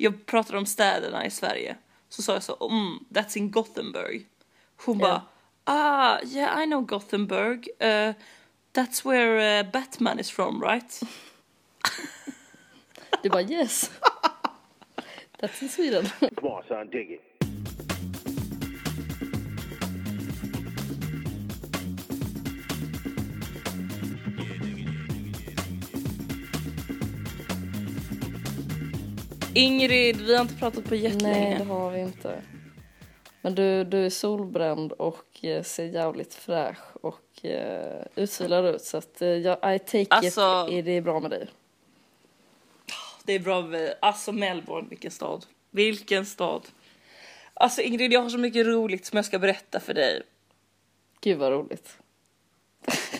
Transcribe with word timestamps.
jag 0.00 0.26
pratade 0.26 0.58
om 0.58 0.66
städerna 0.66 1.26
i 1.26 1.30
Sverige. 1.30 1.76
Så 2.08 2.22
sa 2.22 2.32
jag 2.32 2.42
så, 2.42 2.68
mm, 2.70 3.04
that's 3.10 3.38
in 3.38 3.50
Gothenburg. 3.50 4.26
Hon 4.84 4.98
bara, 4.98 5.22
ah, 5.64 6.18
yeah 6.24 6.62
I 6.62 6.66
know 6.66 6.80
Gothenburg. 6.80 7.68
Uh, 7.80 8.12
that's 8.72 9.04
where 9.04 9.60
uh, 9.60 9.70
Batman 9.72 10.18
is 10.18 10.30
from 10.30 10.62
right? 10.62 11.00
Du 13.22 13.28
bara 13.28 13.42
yes. 13.42 13.90
That's 15.38 15.62
in 15.62 15.68
Sweden. 15.68 16.04
Come 16.36 16.50
on, 16.50 16.62
son, 16.68 16.90
dig 16.90 17.10
it. 17.10 17.29
Ingrid, 29.54 30.16
vi 30.20 30.34
har 30.34 30.42
inte 30.42 30.54
pratat 30.54 30.84
på 30.84 30.94
jättelänge. 30.94 31.48
Nej, 31.48 31.58
det 31.58 31.64
har 31.64 31.90
vi 31.90 32.00
inte. 32.00 32.42
Men 33.42 33.54
du, 33.54 33.84
du 33.84 34.06
är 34.06 34.10
solbränd 34.10 34.92
och 34.92 35.44
eh, 35.44 35.62
ser 35.62 35.84
jävligt 35.84 36.34
fräsch 36.34 36.96
och 37.04 37.44
eh, 37.44 38.04
utvilad 38.14 38.74
ut 38.74 38.82
så 38.82 38.96
att 38.96 39.22
eh, 39.22 39.28
jag, 39.28 39.74
I 39.74 39.78
take 39.78 40.06
Alltså- 40.10 40.66
it, 40.70 40.72
är 40.74 40.82
det 40.82 41.00
bra 41.00 41.20
med 41.20 41.30
dig? 41.30 41.48
Det 43.24 43.32
är 43.32 43.38
bra 43.38 43.62
med, 43.62 43.94
alltså 44.00 44.32
Melbourne, 44.32 44.88
vilken 44.88 45.10
stad. 45.10 45.46
Vilken 45.70 46.26
stad. 46.26 46.62
Alltså 47.54 47.80
Ingrid, 47.82 48.12
jag 48.12 48.22
har 48.22 48.30
så 48.30 48.38
mycket 48.38 48.66
roligt 48.66 49.06
som 49.06 49.16
jag 49.16 49.24
ska 49.24 49.38
berätta 49.38 49.80
för 49.80 49.94
dig. 49.94 50.22
Gud 51.20 51.38
vad 51.38 51.52
roligt. 51.52 51.96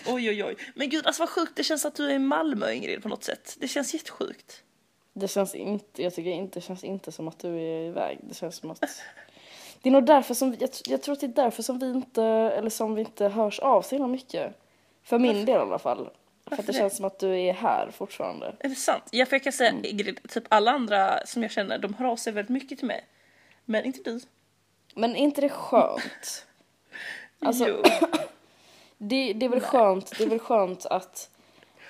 Oj, 0.07 0.29
oj, 0.29 0.43
oj. 0.43 0.55
Men 0.75 0.89
gud, 0.89 1.05
alltså 1.07 1.21
vad 1.21 1.29
sjukt 1.29 1.55
det 1.55 1.63
känns 1.63 1.85
att 1.85 1.95
du 1.95 2.05
är 2.05 2.15
i 2.15 2.19
Malmö, 2.19 2.71
Ingrid, 2.73 3.03
på 3.03 3.09
något 3.09 3.23
sätt. 3.23 3.55
Det 3.59 3.67
känns 3.67 3.93
jättesjukt. 3.93 4.63
Det 5.13 5.27
känns 5.27 5.55
inte, 5.55 6.03
jag 6.03 6.15
tycker 6.15 6.31
inte, 6.31 6.59
det 6.59 6.63
känns 6.63 6.83
inte 6.83 7.11
som 7.11 7.27
att 7.27 7.39
du 7.39 7.47
är 7.47 7.87
iväg. 7.87 8.19
Det 8.21 8.35
känns 8.35 8.55
som 8.55 8.71
att... 8.71 8.81
Det 9.81 9.89
är 9.89 9.93
nog 9.93 10.05
därför 10.05 10.33
som, 10.33 10.55
jag, 10.59 10.69
jag 10.85 11.01
tror 11.01 11.13
att 11.13 11.19
det 11.19 11.25
är 11.25 11.43
därför 11.43 11.63
som 11.63 11.79
vi 11.79 11.91
inte, 11.91 12.23
eller 12.23 12.69
som 12.69 12.95
vi 12.95 13.01
inte 13.01 13.27
hörs 13.27 13.59
av 13.59 13.81
så 13.81 13.95
himla 13.95 14.07
mycket. 14.07 14.53
För 15.03 15.19
min 15.19 15.45
del 15.45 15.49
i 15.55 15.61
alla 15.61 15.79
fall. 15.79 16.09
För 16.45 16.55
att 16.55 16.65
det 16.65 16.71
det? 16.71 16.77
känns 16.77 16.95
som 16.95 17.05
att 17.05 17.19
du 17.19 17.39
är 17.39 17.53
här 17.53 17.91
fortfarande. 17.91 18.55
Är 18.59 18.69
det 18.69 18.75
sant? 18.75 19.03
Ja, 19.11 19.25
för 19.25 19.35
jag 19.35 19.43
kan 19.43 19.53
säga, 19.53 19.73
Ingrid, 19.83 20.19
typ 20.29 20.43
alla 20.49 20.71
andra 20.71 21.25
som 21.25 21.41
jag 21.41 21.51
känner, 21.51 21.77
de 21.77 21.93
hör 21.93 22.05
av 22.05 22.15
sig 22.15 22.33
väldigt 22.33 22.49
mycket 22.49 22.77
till 22.77 22.87
mig. 22.87 23.05
Men 23.65 23.85
inte 23.85 24.11
du. 24.11 24.19
Men 24.95 25.15
är 25.15 25.19
inte 25.19 25.41
det 25.41 25.49
skönt? 25.49 26.45
Alltså. 27.43 27.83
Det, 29.03 29.33
det 29.33 29.45
är 29.45 29.49
väl 29.49 29.59
skönt, 29.59 30.17
det 30.17 30.23
är 30.23 30.27
väl 30.27 30.39
skönt 30.39 30.85
att, 30.85 31.29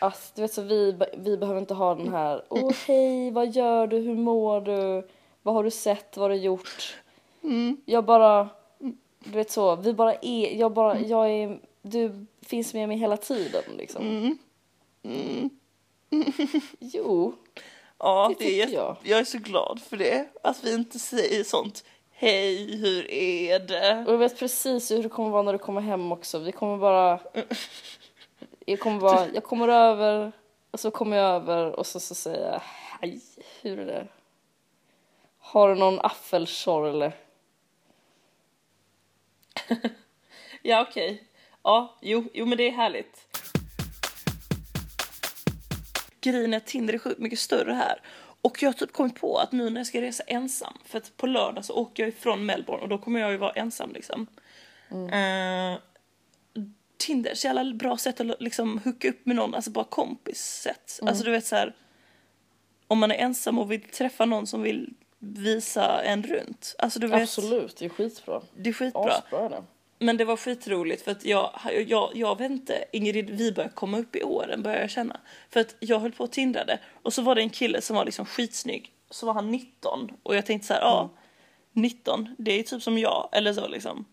att 0.01 0.31
du 0.35 0.41
vet 0.41 0.53
så 0.53 0.61
vi, 0.61 0.95
vi 1.17 1.37
behöver 1.37 1.59
inte 1.59 1.73
ha 1.73 1.95
den 1.95 2.09
här, 2.09 2.43
åh 2.49 2.71
hej, 2.87 3.31
vad 3.31 3.49
gör 3.49 3.87
du, 3.87 3.97
hur 3.97 4.15
mår 4.15 4.61
du, 4.61 5.07
vad 5.41 5.55
har 5.55 5.63
du 5.63 5.71
sett, 5.71 6.17
vad 6.17 6.23
har 6.23 6.29
du 6.29 6.35
gjort? 6.35 6.97
Jag 7.85 8.05
bara, 8.05 8.49
du 9.19 9.31
vet 9.31 9.51
så, 9.51 9.75
vi 9.75 9.93
bara 9.93 10.15
är, 10.21 10.55
jag 10.59 10.71
bara, 10.73 10.99
jag 10.99 11.29
är, 11.29 11.59
du 11.81 12.25
finns 12.45 12.73
med 12.73 12.87
mig 12.87 12.97
hela 12.97 13.17
tiden 13.17 13.63
liksom. 13.77 14.37
Jo, 16.79 17.33
Ja, 17.97 18.31
Det 18.39 18.45
det 18.45 18.61
är 18.61 18.67
jag. 18.69 18.95
jag 19.03 19.19
är 19.19 19.23
så 19.23 19.37
glad 19.37 19.81
för 19.89 19.97
det. 19.97 20.27
Att 20.43 20.63
vi 20.63 20.73
inte 20.73 20.99
säger 20.99 21.43
sånt. 21.43 21.83
Hej, 22.11 22.77
hur 22.77 23.11
är 23.11 23.59
det? 23.59 24.03
och 24.07 24.13
jag 24.13 24.17
vet 24.17 24.39
precis 24.39 24.91
hur 24.91 25.03
det 25.03 25.09
kommer 25.09 25.29
vara 25.29 25.41
när 25.43 25.53
du 25.53 25.59
kommer 25.59 25.81
hem 25.81 26.11
också. 26.11 26.39
Vi 26.39 26.51
kommer 26.51 26.77
bara, 26.77 27.19
jag 28.71 28.79
kommer 28.79 28.99
bara, 28.99 29.27
jag 29.27 29.43
kommer 29.43 29.67
över, 29.67 30.31
och 30.71 30.79
så 30.79 30.91
kommer 30.91 31.17
jag 31.17 31.35
över 31.35 31.71
och 31.71 31.87
så, 31.87 31.99
så 31.99 32.15
säger 32.15 32.51
jag, 32.51 32.61
hej, 33.01 33.21
hur 33.61 33.79
är 33.79 33.85
det? 33.85 34.07
Har 35.39 35.69
du 35.69 35.75
någon 35.75 35.99
affelschorle? 35.99 37.11
Ja, 40.63 40.85
okej. 40.89 41.23
Ja, 41.63 41.97
jo, 42.01 42.29
jo, 42.33 42.45
men 42.45 42.57
det 42.57 42.67
är 42.67 42.71
härligt. 42.71 43.37
Grejen 46.21 46.53
är 46.53 46.57
att 46.57 46.65
Tinder 46.65 46.93
är 46.93 46.97
sjukt 46.97 47.19
mycket 47.19 47.39
större 47.39 47.73
här. 47.73 48.01
Och 48.41 48.63
jag 48.63 48.69
har 48.69 48.73
typ 48.73 48.93
kommit 48.93 49.21
på 49.21 49.37
att 49.37 49.51
nu 49.51 49.69
när 49.69 49.79
jag 49.79 49.87
ska 49.87 50.01
resa 50.01 50.23
ensam, 50.27 50.73
för 50.85 50.97
att 50.97 51.17
på 51.17 51.27
lördag 51.27 51.65
så 51.65 51.73
åker 51.73 52.03
jag 52.03 52.09
ifrån 52.09 52.45
Melbourne 52.45 52.83
och 52.83 52.89
då 52.89 52.97
kommer 52.97 53.19
jag 53.19 53.31
ju 53.31 53.37
vara 53.37 53.51
ensam 53.51 53.91
liksom. 53.93 54.27
Eh, 54.91 55.79
Tinder 57.01 57.35
så 57.35 57.47
jävla 57.47 57.73
bra 57.73 57.97
sätt 57.97 58.19
att 58.19 58.41
liksom 58.41 58.79
hooka 58.83 59.09
upp 59.09 59.25
med 59.25 59.35
någon, 59.35 59.55
alltså 59.55 59.71
bara 59.71 59.85
kompissätt. 59.85 60.99
Alltså 61.01 61.23
du 61.23 61.31
vet 61.31 61.45
så 61.45 61.55
här. 61.55 61.75
Om 62.87 62.99
man 62.99 63.11
är 63.11 63.15
ensam 63.15 63.59
och 63.59 63.71
vill 63.71 63.81
träffa 63.81 64.25
någon 64.25 64.47
som 64.47 64.61
vill 64.61 64.93
visa 65.19 66.03
en 66.03 66.23
runt. 66.23 66.75
Alltså 66.77 66.99
du 66.99 67.07
vet. 67.07 67.21
Absolut, 67.21 67.77
det 67.77 67.85
är 67.85 67.89
skitbra. 67.89 68.41
Det 68.55 68.69
är 68.69 68.73
skitbra. 68.73 69.13
Asbra 69.13 69.49
det. 69.49 69.63
Men 69.99 70.17
det 70.17 70.25
var 70.25 70.37
skitroligt 70.37 71.01
för 71.01 71.11
att 71.11 71.25
jag, 71.25 71.51
jag, 71.87 72.11
jag 72.13 72.37
vet 72.37 72.51
inte, 72.51 72.85
Ingrid, 72.91 73.29
vi 73.29 73.51
börjar 73.51 73.69
komma 73.69 73.97
upp 73.97 74.15
i 74.15 74.23
åren 74.23 74.63
börjar 74.63 74.79
jag 74.79 74.89
känna. 74.89 75.19
För 75.49 75.59
att 75.59 75.75
jag 75.79 75.99
höll 75.99 76.11
på 76.11 76.23
och 76.23 76.31
tindrade 76.31 76.79
och 77.03 77.13
så 77.13 77.21
var 77.21 77.35
det 77.35 77.41
en 77.41 77.49
kille 77.49 77.81
som 77.81 77.95
var 77.95 78.05
liksom 78.05 78.25
skitsnygg. 78.25 78.93
Så 79.09 79.25
var 79.25 79.33
han 79.33 79.51
19 79.51 80.11
och 80.23 80.35
jag 80.35 80.45
tänkte 80.45 80.67
så 80.67 80.73
här, 80.73 80.81
ja, 80.81 81.09
19, 81.73 82.35
det 82.37 82.59
är 82.59 82.63
typ 82.63 82.83
som 82.83 82.97
jag, 82.97 83.29
eller 83.31 83.53
så 83.53 83.67
liksom. 83.67 84.05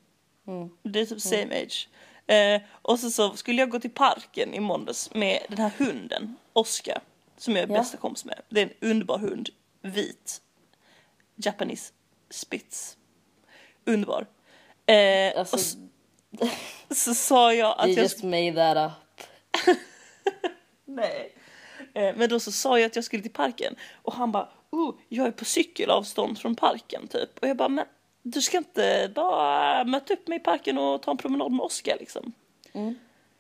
Det 0.82 1.00
är 1.00 1.06
typ 1.06 1.20
same 1.20 1.62
age. 1.62 1.88
Eh, 2.28 2.60
och 2.82 2.98
så, 3.00 3.10
så 3.10 3.36
skulle 3.36 3.62
jag 3.62 3.70
gå 3.70 3.80
till 3.80 3.90
parken 3.90 4.54
i 4.54 4.60
måndags 4.60 5.14
med 5.14 5.38
den 5.48 5.58
här 5.58 5.72
hunden, 5.78 6.36
Oscar, 6.52 7.00
som 7.36 7.56
jag 7.56 7.62
är 7.62 7.68
Ja. 7.74 7.78
bästa 7.80 7.96
kompis 7.96 8.24
med. 8.24 8.40
Det 8.48 8.60
är 8.60 8.64
en 8.80 8.90
underbar 8.90 9.18
hund, 9.18 9.48
vit, 9.82 10.40
Japanese 11.36 11.92
spitz. 12.30 12.96
Underbar. 13.84 14.26
Eh, 14.86 15.38
Alltså, 15.38 15.56
och 15.56 15.60
så, 15.60 15.78
så 16.94 17.14
sa 17.14 17.54
jag 17.54 17.74
att 17.78 17.86
you 17.86 17.96
jag... 17.96 18.02
just 18.02 18.22
made 18.22 18.54
that 18.54 18.92
up. 18.92 19.26
Nej. 20.84 21.34
Eh, 21.94 22.16
men 22.16 22.28
då 22.28 22.40
så 22.40 22.52
sa 22.52 22.78
jag 22.78 22.86
att 22.86 22.96
jag 22.96 23.04
skulle 23.04 23.22
till 23.22 23.32
parken 23.32 23.74
och 23.92 24.12
han 24.14 24.32
bara, 24.32 24.48
oh, 24.70 24.94
jag 25.08 25.26
är 25.26 25.30
på 25.30 25.44
cykelavstånd 25.44 26.38
från 26.38 26.54
parken 26.56 27.08
typ. 27.08 27.38
Och 27.38 27.48
jag 27.48 27.56
bara, 27.56 27.68
men 27.68 27.84
du 28.32 28.42
ska 28.42 28.56
inte 28.56 29.12
bara 29.14 29.84
möta 29.84 30.14
upp 30.14 30.28
mig 30.28 30.36
i 30.36 30.40
parken 30.40 30.78
och 30.78 31.02
ta 31.02 31.10
en 31.10 31.16
promenad 31.16 31.52
med 31.52 31.60
Oskar 31.60 31.96
liksom. 32.00 32.32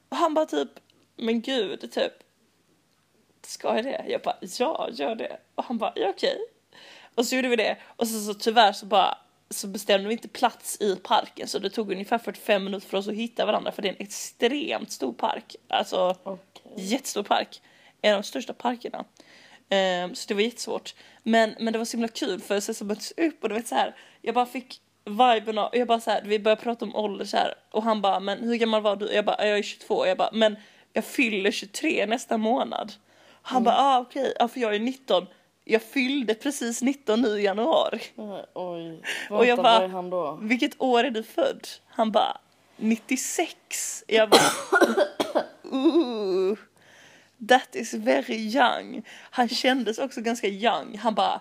Och 0.08 0.16
han 0.16 0.34
bara 0.34 0.46
typ, 0.46 0.68
men 1.16 1.40
gud, 1.40 1.92
typ, 1.92 2.12
ska 3.42 3.76
jag 3.76 3.84
det? 3.84 4.04
Jag 4.08 4.20
bara, 4.20 4.36
ja, 4.58 4.88
gör 4.92 5.14
det. 5.14 5.36
Och 5.54 5.64
han 5.64 5.78
bara, 5.78 5.92
ja 5.96 6.08
okej. 6.08 6.38
Och 7.14 7.26
så 7.26 7.36
gjorde 7.36 7.48
vi 7.48 7.56
det. 7.56 7.76
Och 7.84 8.08
så, 8.08 8.20
så 8.20 8.34
tyvärr 8.34 8.72
så 8.72 8.86
bara 8.86 9.18
så 9.50 9.66
bestämde 9.66 10.08
vi 10.08 10.12
inte 10.12 10.28
plats 10.28 10.80
i 10.80 10.96
parken 10.96 11.48
så 11.48 11.58
det 11.58 11.70
tog 11.70 11.92
ungefär 11.92 12.18
45 12.18 12.64
minuter 12.64 12.88
för 12.88 12.98
oss 12.98 13.08
att 13.08 13.14
hitta 13.14 13.46
varandra 13.46 13.72
för 13.72 13.82
det 13.82 13.88
är 13.88 13.92
en 13.92 14.02
extremt 14.02 14.92
stor 14.92 15.12
park. 15.12 15.56
Alltså 15.68 16.16
Okej. 16.22 16.72
jättestor 16.76 17.22
park. 17.22 17.62
En 18.02 18.14
av 18.14 18.22
de 18.22 18.26
största 18.26 18.52
parkerna. 18.52 19.04
Ehm, 19.68 20.14
så 20.14 20.28
det 20.28 20.34
var 20.34 20.40
jättesvårt. 20.40 20.94
Men, 21.22 21.54
men 21.60 21.72
det 21.72 21.78
var 21.78 21.86
så 21.86 21.96
himla 21.96 22.08
kul 22.08 22.40
för 22.40 22.60
sen 22.60 22.74
så 22.74 22.84
möttes 22.84 23.12
vi 23.16 23.28
upp 23.28 23.42
och 23.42 23.48
du 23.48 23.54
vet 23.54 23.68
så 23.68 23.74
här. 23.74 23.96
Jag 24.22 24.34
bara 24.34 24.46
fick 24.46 24.80
viben 25.04 25.58
av, 25.58 25.70
jag 25.76 25.88
bara 25.88 26.00
så 26.00 26.10
här, 26.10 26.22
vi 26.24 26.38
började 26.38 26.62
prata 26.62 26.84
om 26.84 26.96
ålder 26.96 27.24
så 27.24 27.36
här. 27.36 27.54
Och 27.70 27.82
han 27.82 28.00
bara, 28.00 28.20
men 28.20 28.38
hur 28.38 28.56
gammal 28.56 28.82
var 28.82 28.96
du? 28.96 29.12
Jag 29.12 29.24
bara, 29.24 29.46
jag 29.46 29.58
är 29.58 29.62
22. 29.62 30.06
Jag 30.06 30.16
bara, 30.18 30.30
men 30.32 30.56
jag 30.92 31.04
fyller 31.04 31.50
23 31.50 32.06
nästa 32.06 32.36
månad. 32.38 32.92
Han 33.42 33.64
bara, 33.64 33.76
ah 33.78 33.98
okej, 33.98 34.32
ja, 34.38 34.48
för 34.48 34.60
jag 34.60 34.74
är 34.74 34.78
19. 34.80 35.26
Jag 35.64 35.82
fyllde 35.82 36.34
precis 36.34 36.82
19 36.82 37.20
nu 37.20 37.28
i 37.40 37.42
januari. 37.44 38.00
Eh, 38.18 38.40
Oj, 38.54 39.02
Och 39.30 39.46
jag 39.46 39.56
vänta, 39.56 39.62
bara- 39.62 39.84
är 39.84 39.88
han 39.88 40.10
då? 40.10 40.38
Vilket 40.42 40.80
år 40.82 41.04
är 41.04 41.10
du 41.10 41.22
född? 41.22 41.68
Han 41.88 42.10
bara 42.12 42.38
96. 42.76 44.04
Jag 44.06 44.30
bara 44.30 44.40
ooh, 45.72 46.56
that 47.48 47.68
is 47.76 47.94
very 47.94 48.36
young. 48.36 49.02
Han 49.30 49.48
kändes 49.48 49.98
också 49.98 50.20
ganska 50.20 50.46
young. 50.46 50.98
Han 50.98 51.14
bara 51.14 51.40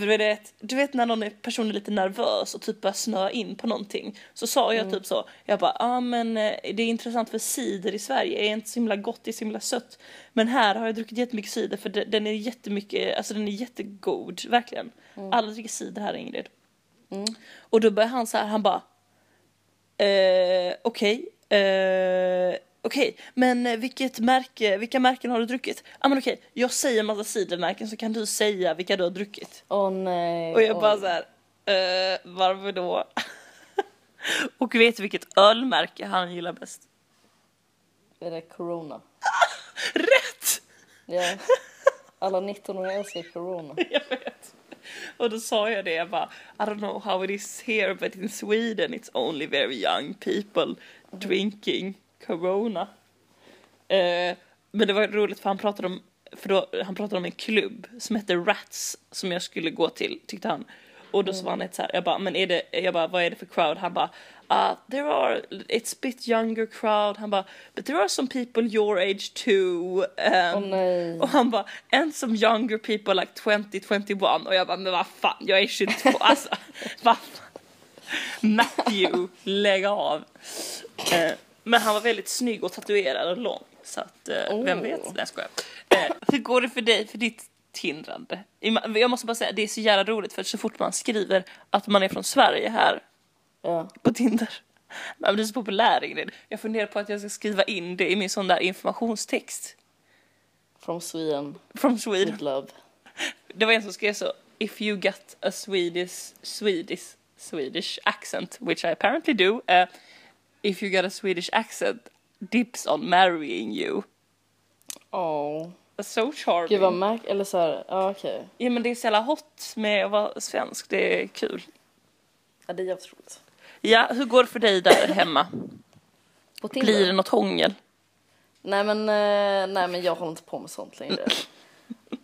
du 0.00 0.06
vet, 0.06 0.54
du 0.60 0.76
vet 0.76 0.94
när 0.94 1.06
någon 1.06 1.30
person 1.42 1.68
är 1.68 1.72
lite 1.72 1.90
nervös 1.90 2.54
och 2.54 2.62
typ 2.62 2.80
börjar 2.80 2.94
snöa 2.94 3.30
in 3.30 3.56
på 3.56 3.66
någonting. 3.66 4.18
Så 4.34 4.46
sa 4.46 4.74
jag 4.74 4.90
typ 4.92 5.06
så. 5.06 5.28
Jag 5.44 5.58
bara, 5.58 5.76
ja 5.78 5.84
ah, 5.86 6.00
men 6.00 6.36
eh, 6.36 6.52
det 6.74 6.82
är 6.82 6.86
intressant 6.86 7.30
för 7.30 7.38
cider 7.38 7.94
i 7.94 7.98
Sverige 7.98 8.38
är 8.38 8.48
inte 8.52 8.68
så 8.68 8.80
himla 8.80 8.96
gott, 8.96 9.20
det 9.24 9.30
är 9.30 9.32
så 9.32 9.44
himla 9.44 9.60
sött. 9.60 9.98
Men 10.32 10.48
här 10.48 10.74
har 10.74 10.86
jag 10.86 10.94
druckit 10.94 11.18
jättemycket 11.18 11.50
cider 11.52 11.76
för 11.76 11.88
de- 11.88 12.04
den 12.04 12.26
är 12.26 12.32
jättemycket, 12.32 13.16
alltså 13.16 13.34
den 13.34 13.48
är 13.48 13.52
jättegod, 13.52 14.40
verkligen. 14.48 14.90
Alla 15.32 15.50
dricker 15.50 15.68
cider 15.70 16.02
här 16.02 16.14
Ingrid. 16.14 16.48
Och 17.58 17.80
då 17.80 17.90
började 17.90 18.12
han 18.12 18.26
så 18.26 18.36
här, 18.38 18.46
han 18.46 18.62
bara 18.62 18.82
eh, 19.98 20.74
okej, 20.82 21.28
eh, 21.48 22.56
okej, 22.82 23.16
men 23.34 23.66
eh, 23.66 23.76
vilket 23.76 24.18
märke, 24.18 24.76
vilka 24.76 25.00
märken 25.00 25.30
har 25.30 25.38
du 25.38 25.46
druckit? 25.46 25.82
Ja 25.86 25.90
ah, 25.98 26.08
men 26.08 26.18
okej, 26.18 26.40
jag 26.52 26.72
säger 26.72 27.00
en 27.00 27.06
massa 27.06 27.24
cidermärken 27.24 27.88
så 27.88 27.96
kan 27.96 28.12
du 28.12 28.26
säga 28.26 28.74
vilka 28.74 28.96
du 28.96 29.02
har 29.02 29.10
druckit. 29.10 29.64
Åh 29.68 29.90
nej. 29.90 30.54
Och 30.54 30.62
jag 30.62 30.80
bara 30.80 30.94
oj. 30.94 31.00
så 31.00 31.06
här, 31.06 31.22
eh, 32.14 32.18
varför 32.24 32.72
då? 32.72 33.04
Och 34.58 34.74
vet 34.74 34.96
du 34.96 35.02
vilket 35.02 35.38
ölmärke 35.38 36.06
han 36.06 36.34
gillar 36.34 36.52
bäst? 36.52 36.82
Är 38.20 38.30
det 38.30 38.40
corona? 38.40 39.00
Rätt! 39.94 40.62
Ja. 41.06 41.34
Alla 42.18 42.40
19-åringar 42.40 42.98
älskar 42.98 43.22
corona. 43.22 43.74
Jag 43.90 44.08
vet. 44.08 44.54
Och 45.16 45.30
då 45.30 45.40
sa 45.40 45.70
jag 45.70 45.84
det, 45.84 45.94
jag 45.94 46.10
bara 46.10 46.30
I 46.58 46.62
don't 46.62 46.78
know 46.78 47.02
how 47.02 47.24
it 47.24 47.30
is 47.30 47.62
here 47.62 47.94
but 47.94 48.16
in 48.16 48.28
Sweden 48.28 48.94
it's 48.94 49.10
only 49.12 49.46
very 49.46 49.84
young 49.84 50.14
people 50.14 50.74
drinking 51.10 52.01
corona. 52.26 52.88
Eh, 53.88 54.36
men 54.70 54.88
det 54.88 54.92
var 54.92 55.08
roligt 55.08 55.40
för 55.40 55.50
han 55.50 55.58
pratade 55.58 55.88
om, 55.88 56.02
för 56.32 56.48
då, 56.48 56.66
han 56.84 56.94
pratade 56.94 57.16
om 57.16 57.24
en 57.24 57.32
klubb 57.32 57.86
som 57.98 58.16
hette 58.16 58.34
Rats 58.34 58.96
som 59.10 59.32
jag 59.32 59.42
skulle 59.42 59.70
gå 59.70 59.88
till 59.88 60.20
tyckte 60.26 60.48
han. 60.48 60.64
Och 61.10 61.24
då 61.24 61.32
så 61.32 61.44
var 61.44 61.50
han 61.50 61.62
ett 61.62 61.74
så 61.74 61.82
här, 61.82 61.90
jag 61.94 62.04
bara, 62.04 62.18
men 62.18 62.36
är 62.36 62.46
det, 62.46 62.62
jag 62.72 62.94
bara, 62.94 63.06
vad 63.06 63.22
är 63.22 63.30
det 63.30 63.36
för 63.36 63.46
crowd? 63.46 63.78
Han 63.78 63.92
bara, 63.92 64.10
uh, 64.52 64.76
there 64.90 65.12
are, 65.12 65.40
it's 65.50 65.94
a 65.94 65.98
bit 66.02 66.28
younger 66.28 66.66
crowd. 66.66 67.16
Han 67.16 67.30
bara, 67.30 67.44
but 67.74 67.86
there 67.86 67.98
are 67.98 68.08
some 68.08 68.28
people 68.28 68.62
your 68.62 68.98
age 68.98 69.34
too. 69.34 70.04
Um, 70.54 70.70
nej. 70.70 71.20
och 71.20 71.28
han 71.28 71.50
bara, 71.50 71.64
and 71.92 72.14
some 72.14 72.36
younger 72.36 72.78
people 72.78 73.14
like 73.14 73.32
20, 73.44 73.80
21. 73.80 74.46
Och 74.46 74.54
jag 74.54 74.66
bara, 74.66 74.76
men 74.76 74.92
vad 74.92 75.06
fan, 75.06 75.36
jag 75.40 75.58
är 75.58 75.66
22, 75.66 76.10
alltså, 76.20 76.48
vad 77.02 77.16
fan. 77.16 77.48
Matthew, 78.40 79.28
lägg 79.42 79.84
av. 79.84 80.24
Eh, 81.12 81.32
men 81.62 81.80
han 81.80 81.94
var 81.94 82.00
väldigt 82.00 82.28
snygg 82.28 82.64
och 82.64 82.72
tatuerad 82.72 83.28
och 83.30 83.36
lång. 83.36 83.62
Så 83.84 84.00
att, 84.00 84.28
eh, 84.28 84.62
vem 84.64 84.78
Oh. 84.78 84.82
vet? 84.82 85.04
Nej 85.04 85.12
jag 85.16 85.28
skojar. 85.28 85.50
Eh, 85.88 86.12
hur 86.28 86.38
går 86.38 86.60
det 86.60 86.68
för 86.68 86.80
dig, 86.80 87.06
för 87.06 87.18
ditt 87.18 87.44
tindrande? 87.72 88.40
Jag 88.94 89.10
måste 89.10 89.26
bara 89.26 89.34
säga, 89.34 89.52
det 89.52 89.62
är 89.62 89.68
så 89.68 89.80
jävla 89.80 90.04
roligt 90.12 90.32
för 90.32 90.42
så 90.42 90.58
fort 90.58 90.78
man 90.78 90.92
skriver 90.92 91.44
att 91.70 91.86
man 91.86 92.02
är 92.02 92.08
från 92.08 92.24
Sverige 92.24 92.68
här 92.68 93.02
Ja. 93.62 93.88
på 94.02 94.12
Tinder. 94.12 94.48
Man 95.18 95.34
blir 95.34 95.44
så 95.44 95.52
populär 95.52 96.04
Ingrid. 96.04 96.30
Jag 96.48 96.60
funderar 96.60 96.86
på 96.86 96.98
att 96.98 97.08
jag 97.08 97.20
ska 97.20 97.28
skriva 97.28 97.62
in 97.62 97.96
det 97.96 98.10
i 98.12 98.16
min 98.16 98.30
sån 98.30 98.48
där 98.48 98.58
informationstext. 98.60 99.76
From 100.80 101.00
Sweden. 101.00 101.54
From 101.74 101.98
Sweden. 101.98 102.32
With 102.32 102.42
love. 102.44 102.66
Det 103.54 103.64
var 103.66 103.72
en 103.72 103.82
som 103.82 103.92
skrev 103.92 104.12
så. 104.14 104.32
If 104.58 104.82
you 104.82 104.96
got 104.96 105.36
a 105.40 105.50
Swedish, 105.52 106.12
Swedish, 106.42 107.02
Swedish 107.36 107.98
accent, 108.04 108.56
which 108.60 108.84
I 108.84 108.88
apparently 108.88 109.34
do. 109.34 109.54
Uh, 109.70 109.86
if 110.62 110.82
you 110.82 110.90
got 110.92 111.04
a 111.04 111.10
Swedish 111.10 111.50
accent, 111.52 112.08
dips 112.38 112.86
on 112.86 113.08
marrying 113.08 113.72
you. 113.72 114.02
Åh. 115.10 115.70
So 115.98 116.32
charming. 116.32 116.68
Gud 116.68 116.80
vad 116.80 116.92
märk... 116.92 117.24
Eller 117.24 117.44
så 117.44 117.58
här, 117.58 117.84
ja 117.88 118.10
okej. 118.10 118.48
Ja 118.58 118.70
men 118.70 118.82
det 118.82 118.90
är 118.90 118.94
så 118.94 119.06
jävla 119.06 119.20
hot 119.20 119.72
med 119.76 120.04
att 120.04 120.10
vara 120.10 120.40
svensk, 120.40 120.88
det 120.88 121.22
är 121.22 121.26
kul. 121.26 121.62
Ja 122.66 122.74
det 122.74 122.82
är 122.82 122.86
jävligt 122.86 123.12
roligt. 123.12 123.42
Ja, 123.80 124.08
hur 124.10 124.24
går 124.24 124.42
det 124.42 124.48
för 124.48 124.58
dig 124.58 124.80
där 124.80 125.08
hemma? 125.08 125.46
På 126.60 126.68
Blir 126.68 127.06
det 127.06 127.12
något 127.12 127.28
hångel? 127.28 127.74
Nej 128.62 128.84
men, 128.84 128.98
eh, 128.98 129.74
nej 129.74 129.88
men 129.88 130.02
jag 130.02 130.14
håller 130.14 130.30
inte 130.30 130.42
på 130.42 130.58
med 130.58 130.70
sånt 130.70 131.00
längre. 131.00 131.26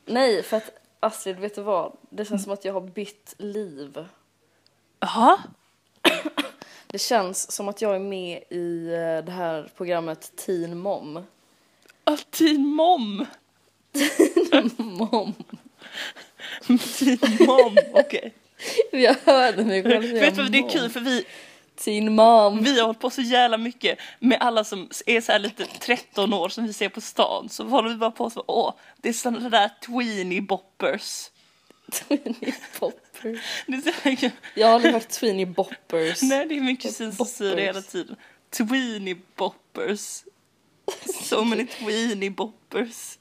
nej 0.05 0.43
för 0.43 0.57
att 0.57 0.71
Astrid, 1.01 1.39
vet 1.39 1.55
du 1.55 1.63
vad? 1.63 1.97
Det 2.11 2.25
känns 2.25 2.45
som 2.45 2.53
att 2.53 2.65
jag 2.65 2.73
har 2.73 2.81
bytt 2.81 3.35
liv. 3.39 4.05
Jaha? 5.01 5.39
Det 6.93 6.99
känns 6.99 7.51
som 7.51 7.69
att 7.69 7.83
jag 7.83 7.95
är 7.95 7.99
med 7.99 8.43
i 8.51 8.87
eh, 8.87 9.25
det 9.25 9.33
här 9.33 9.71
programmet 9.77 10.37
Teen 10.37 10.79
Mom. 10.79 11.27
Ah, 12.05 12.17
Teen 12.17 12.67
mom! 12.67 13.27
Mom. 14.77 15.35
Teen 16.99 17.19
mom, 17.47 17.77
okej. 17.93 18.35
Jag 18.93 19.17
hörde 19.25 19.65
mig 19.65 19.83
själv 19.83 20.13
Vet 20.13 20.37
du 20.37 20.43
vad, 20.43 20.53
det 20.53 20.59
är 20.59 20.69
kul 20.71 20.91
för 20.91 21.01
vi, 21.01 21.25
Teen 21.77 22.15
Mom. 22.15 22.63
vi 22.63 22.79
har 22.79 22.87
hållit 22.87 23.01
på 23.01 23.11
så 23.11 23.23
jävla 23.23 23.59
mycket 23.59 23.99
med 24.19 24.39
alla 24.41 24.65
som 24.65 24.89
är 25.07 25.21
så 25.21 25.33
här 25.33 25.39
lite 25.39 25.65
13 25.65 26.35
år 26.35 26.49
som 26.49 26.67
vi 26.67 26.73
ser 26.73 26.89
på 26.89 27.01
stan. 27.01 27.49
Så 27.49 27.65
håller 27.65 27.89
vi 27.89 27.97
bara 27.97 28.11
på 28.11 28.31
så, 28.31 28.45
åh, 28.47 28.73
det 28.97 29.09
är 29.09 29.13
sådana 29.13 29.49
där 29.49 29.71
tweenie 29.87 30.41
boppers. 30.41 31.31
Tweenie 31.93 32.55
Boppers. 32.81 33.08
Det 33.23 33.77
är 33.77 33.93
så 33.93 34.09
mycket, 34.09 34.33
Jag 34.55 34.67
har 34.67 34.75
aldrig 34.75 34.93
hört 34.95 35.09
Tweenie 35.09 35.47
Boppers. 35.47 36.23
nej 36.23 36.47
det 36.47 36.57
är 36.57 36.61
min 36.61 36.77
kusin 36.77 37.13
som 37.13 37.27
säger 37.27 37.57
det 37.57 37.63
hela 37.63 37.73
Boppers. 37.81 37.93
tiden. 37.93 38.17
Tweenie 38.51 39.17
boppers. 39.37 40.25
So 41.25 41.45
many 41.45 41.67
tweenie 41.67 42.31
boppers. 42.31 43.19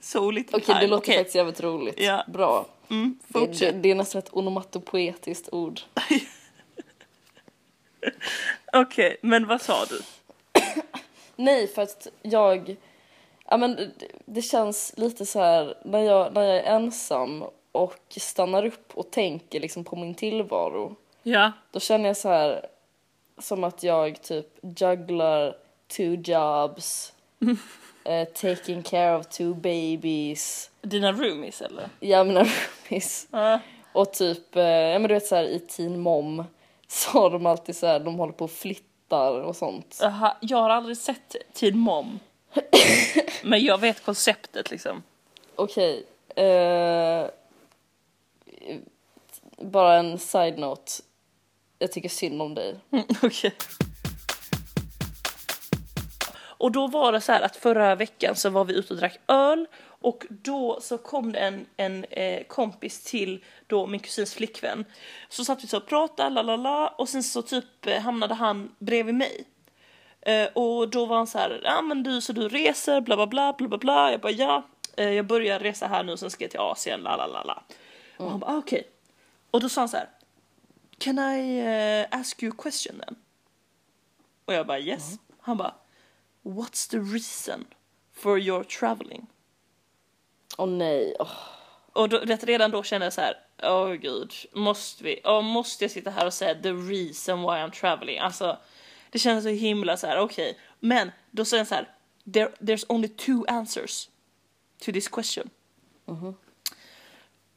So 0.00 0.30
little 0.30 0.56
Okej, 0.58 0.74
det 0.74 0.80
time. 0.80 0.86
låter 0.90 1.02
Okej, 1.04 1.16
faktiskt 1.16 1.34
jävligt 1.36 1.60
roligt. 1.60 2.00
Ja. 2.00 2.24
Bra. 2.28 2.66
mm, 2.90 3.18
Det, 3.28 3.46
det, 3.58 3.72
det 3.72 3.90
är 3.90 3.94
nästan 3.94 4.18
ett 4.18 4.28
onomatopoetiskt 4.32 5.48
ord. 5.52 5.80
Okej, 8.72 9.16
men 9.22 9.46
vad 9.46 9.62
sa 9.62 9.84
du? 9.84 10.00
Nej, 11.36 11.66
för 11.68 11.82
att 11.82 12.06
jag... 12.22 12.76
Ja, 13.48 13.56
men 13.56 13.76
det, 13.76 13.90
det 14.24 14.42
känns 14.42 14.92
lite 14.96 15.26
så 15.26 15.40
här 15.40 15.74
när 15.84 16.00
jag, 16.00 16.34
när 16.34 16.42
jag 16.42 16.56
är 16.56 16.62
ensam 16.62 17.44
och 17.76 18.16
stannar 18.16 18.66
upp 18.66 18.92
och 18.94 19.10
tänker 19.10 19.60
liksom 19.60 19.84
på 19.84 19.96
min 19.96 20.14
tillvaro. 20.14 20.96
Ja. 21.22 21.52
Då 21.70 21.80
känner 21.80 22.06
jag 22.06 22.16
så 22.16 22.28
här 22.28 22.66
som 23.38 23.64
att 23.64 23.82
jag 23.82 24.22
typ 24.22 24.46
jugglar 24.62 25.56
two 25.96 26.14
jobs, 26.30 27.12
eh, 28.04 28.28
taking 28.28 28.82
care 28.82 29.16
of 29.16 29.26
two 29.26 29.54
babies, 29.54 30.70
Dina 30.82 31.12
roomies 31.12 31.62
eller? 31.62 31.88
jag 32.00 32.26
mina 32.26 32.46
roomies. 32.88 33.28
Ja. 33.30 33.60
Och 33.92 34.12
typ, 34.12 34.56
eh, 34.56 34.62
ja 34.64 34.98
men 34.98 35.08
du 35.08 35.14
vet 35.14 35.26
så 35.26 35.34
här 35.36 35.44
i 35.44 35.58
Teen 35.58 36.00
Mom 36.00 36.44
så 36.88 37.10
har 37.10 37.30
de 37.30 37.46
alltid 37.46 37.76
så 37.76 37.86
här, 37.86 38.00
de 38.00 38.14
håller 38.14 38.32
på 38.32 38.44
och 38.44 38.50
flyttar 38.50 39.40
och 39.40 39.56
sånt. 39.56 40.00
Aha, 40.02 40.36
jag 40.40 40.58
har 40.58 40.70
aldrig 40.70 40.96
sett 40.96 41.36
Teen 41.52 41.78
Mom. 41.78 42.18
Men 43.42 43.64
jag 43.64 43.78
vet 43.80 44.04
konceptet 44.04 44.70
liksom. 44.70 45.02
Okej. 45.56 46.06
eh, 46.36 47.26
bara 49.62 49.94
en 49.94 50.18
side-note. 50.18 50.92
Jag 51.78 51.92
tycker 51.92 52.08
synd 52.08 52.42
om 52.42 52.54
dig. 52.54 52.76
Mm, 52.90 53.04
Okej. 53.22 53.54
Och 56.58 56.72
då 56.72 56.86
var 56.86 57.12
det 57.12 57.20
så 57.20 57.32
här 57.32 57.40
att 57.40 57.56
förra 57.56 57.94
veckan 57.94 58.36
så 58.36 58.50
var 58.50 58.64
vi 58.64 58.74
ute 58.74 58.92
och 58.94 58.98
drack 59.00 59.20
öl 59.28 59.66
och 60.00 60.26
då 60.28 60.78
så 60.80 60.98
kom 60.98 61.32
det 61.32 61.38
en, 61.38 61.66
en 61.76 62.04
eh, 62.04 62.42
kompis 62.46 63.04
till 63.04 63.44
då 63.66 63.86
min 63.86 64.00
kusins 64.00 64.34
flickvän. 64.34 64.84
Så 65.28 65.44
satt 65.44 65.64
vi 65.64 65.68
så 65.68 65.76
och 65.76 65.86
pratade, 65.86 66.30
la 66.30 66.42
la 66.42 66.56
la 66.56 66.88
och 66.88 67.08
sen 67.08 67.22
så 67.22 67.42
typ 67.42 67.86
eh, 67.86 68.00
hamnade 68.00 68.34
han 68.34 68.74
bredvid 68.78 69.14
mig. 69.14 69.44
Eh, 70.20 70.46
och 70.46 70.88
då 70.88 71.06
var 71.06 71.16
han 71.16 71.26
så 71.26 71.38
här, 71.38 71.60
ja 71.64 71.82
men 71.82 72.02
du 72.02 72.20
så 72.20 72.32
du 72.32 72.48
reser, 72.48 73.00
bla 73.00 73.16
bla 73.16 73.26
bla 73.26 73.52
bla 73.52 73.68
bla 73.68 73.78
bla. 73.78 74.10
Jag 74.10 74.20
bara 74.20 74.32
ja, 74.32 74.62
eh, 74.96 75.10
jag 75.10 75.26
börjar 75.26 75.58
resa 75.58 75.86
här 75.86 76.04
nu 76.04 76.16
sen 76.16 76.30
ska 76.30 76.44
jag 76.44 76.50
till 76.50 76.60
Asien, 76.60 77.00
la 77.00 77.16
la 77.16 77.26
la 77.26 77.42
la. 77.44 77.62
Och 78.16 78.30
han 78.30 78.40
bara 78.40 78.50
ah, 78.50 78.56
okej. 78.56 78.80
Okay. 78.80 78.95
Och 79.56 79.62
då 79.62 79.68
sa 79.68 79.80
han 79.80 79.88
så 79.88 79.96
här, 79.96 80.08
can 80.98 81.18
I 81.18 81.58
eh, 81.58 82.18
ask 82.20 82.42
you 82.42 82.52
a 82.52 82.56
question 82.58 82.98
then? 82.98 83.16
Och 84.44 84.54
jag 84.54 84.66
bara 84.66 84.78
yes. 84.78 85.18
Han 85.40 85.56
bara, 85.56 85.74
what's 86.42 86.90
the 86.90 86.98
reason 86.98 87.64
for 88.12 88.38
your 88.38 88.64
traveling? 88.64 89.26
Åh 90.58 90.68
nej. 90.68 91.16
åh. 91.18 91.30
Och 91.92 92.08
då, 92.08 92.18
redan 92.18 92.70
då 92.70 92.82
kände 92.82 93.06
jag 93.06 93.12
så 93.12 93.20
här, 93.20 93.34
åh 93.62 93.92
gud, 93.92 94.32
måste 94.52 95.04
vi, 95.04 95.20
åh, 95.24 95.42
måste 95.42 95.84
jag 95.84 95.90
sitta 95.90 96.10
här 96.10 96.26
och 96.26 96.34
säga 96.34 96.54
the 96.62 96.72
reason 96.72 97.40
why 97.40 97.46
I'm 97.46 97.70
traveling? 97.70 98.18
Alltså, 98.18 98.58
det 99.10 99.18
kändes 99.18 99.44
så 99.44 99.50
himla 99.50 99.96
så 99.96 100.06
här, 100.06 100.18
okej. 100.18 100.58
Men 100.80 101.10
då 101.30 101.44
säger 101.44 101.60
han 101.60 101.66
så 101.66 101.74
här, 101.74 101.92
There, 102.32 102.52
there's 102.60 102.84
only 102.88 103.08
two 103.08 103.44
answers 103.48 104.08
to 104.78 104.92
this 104.92 105.08
question. 105.08 105.50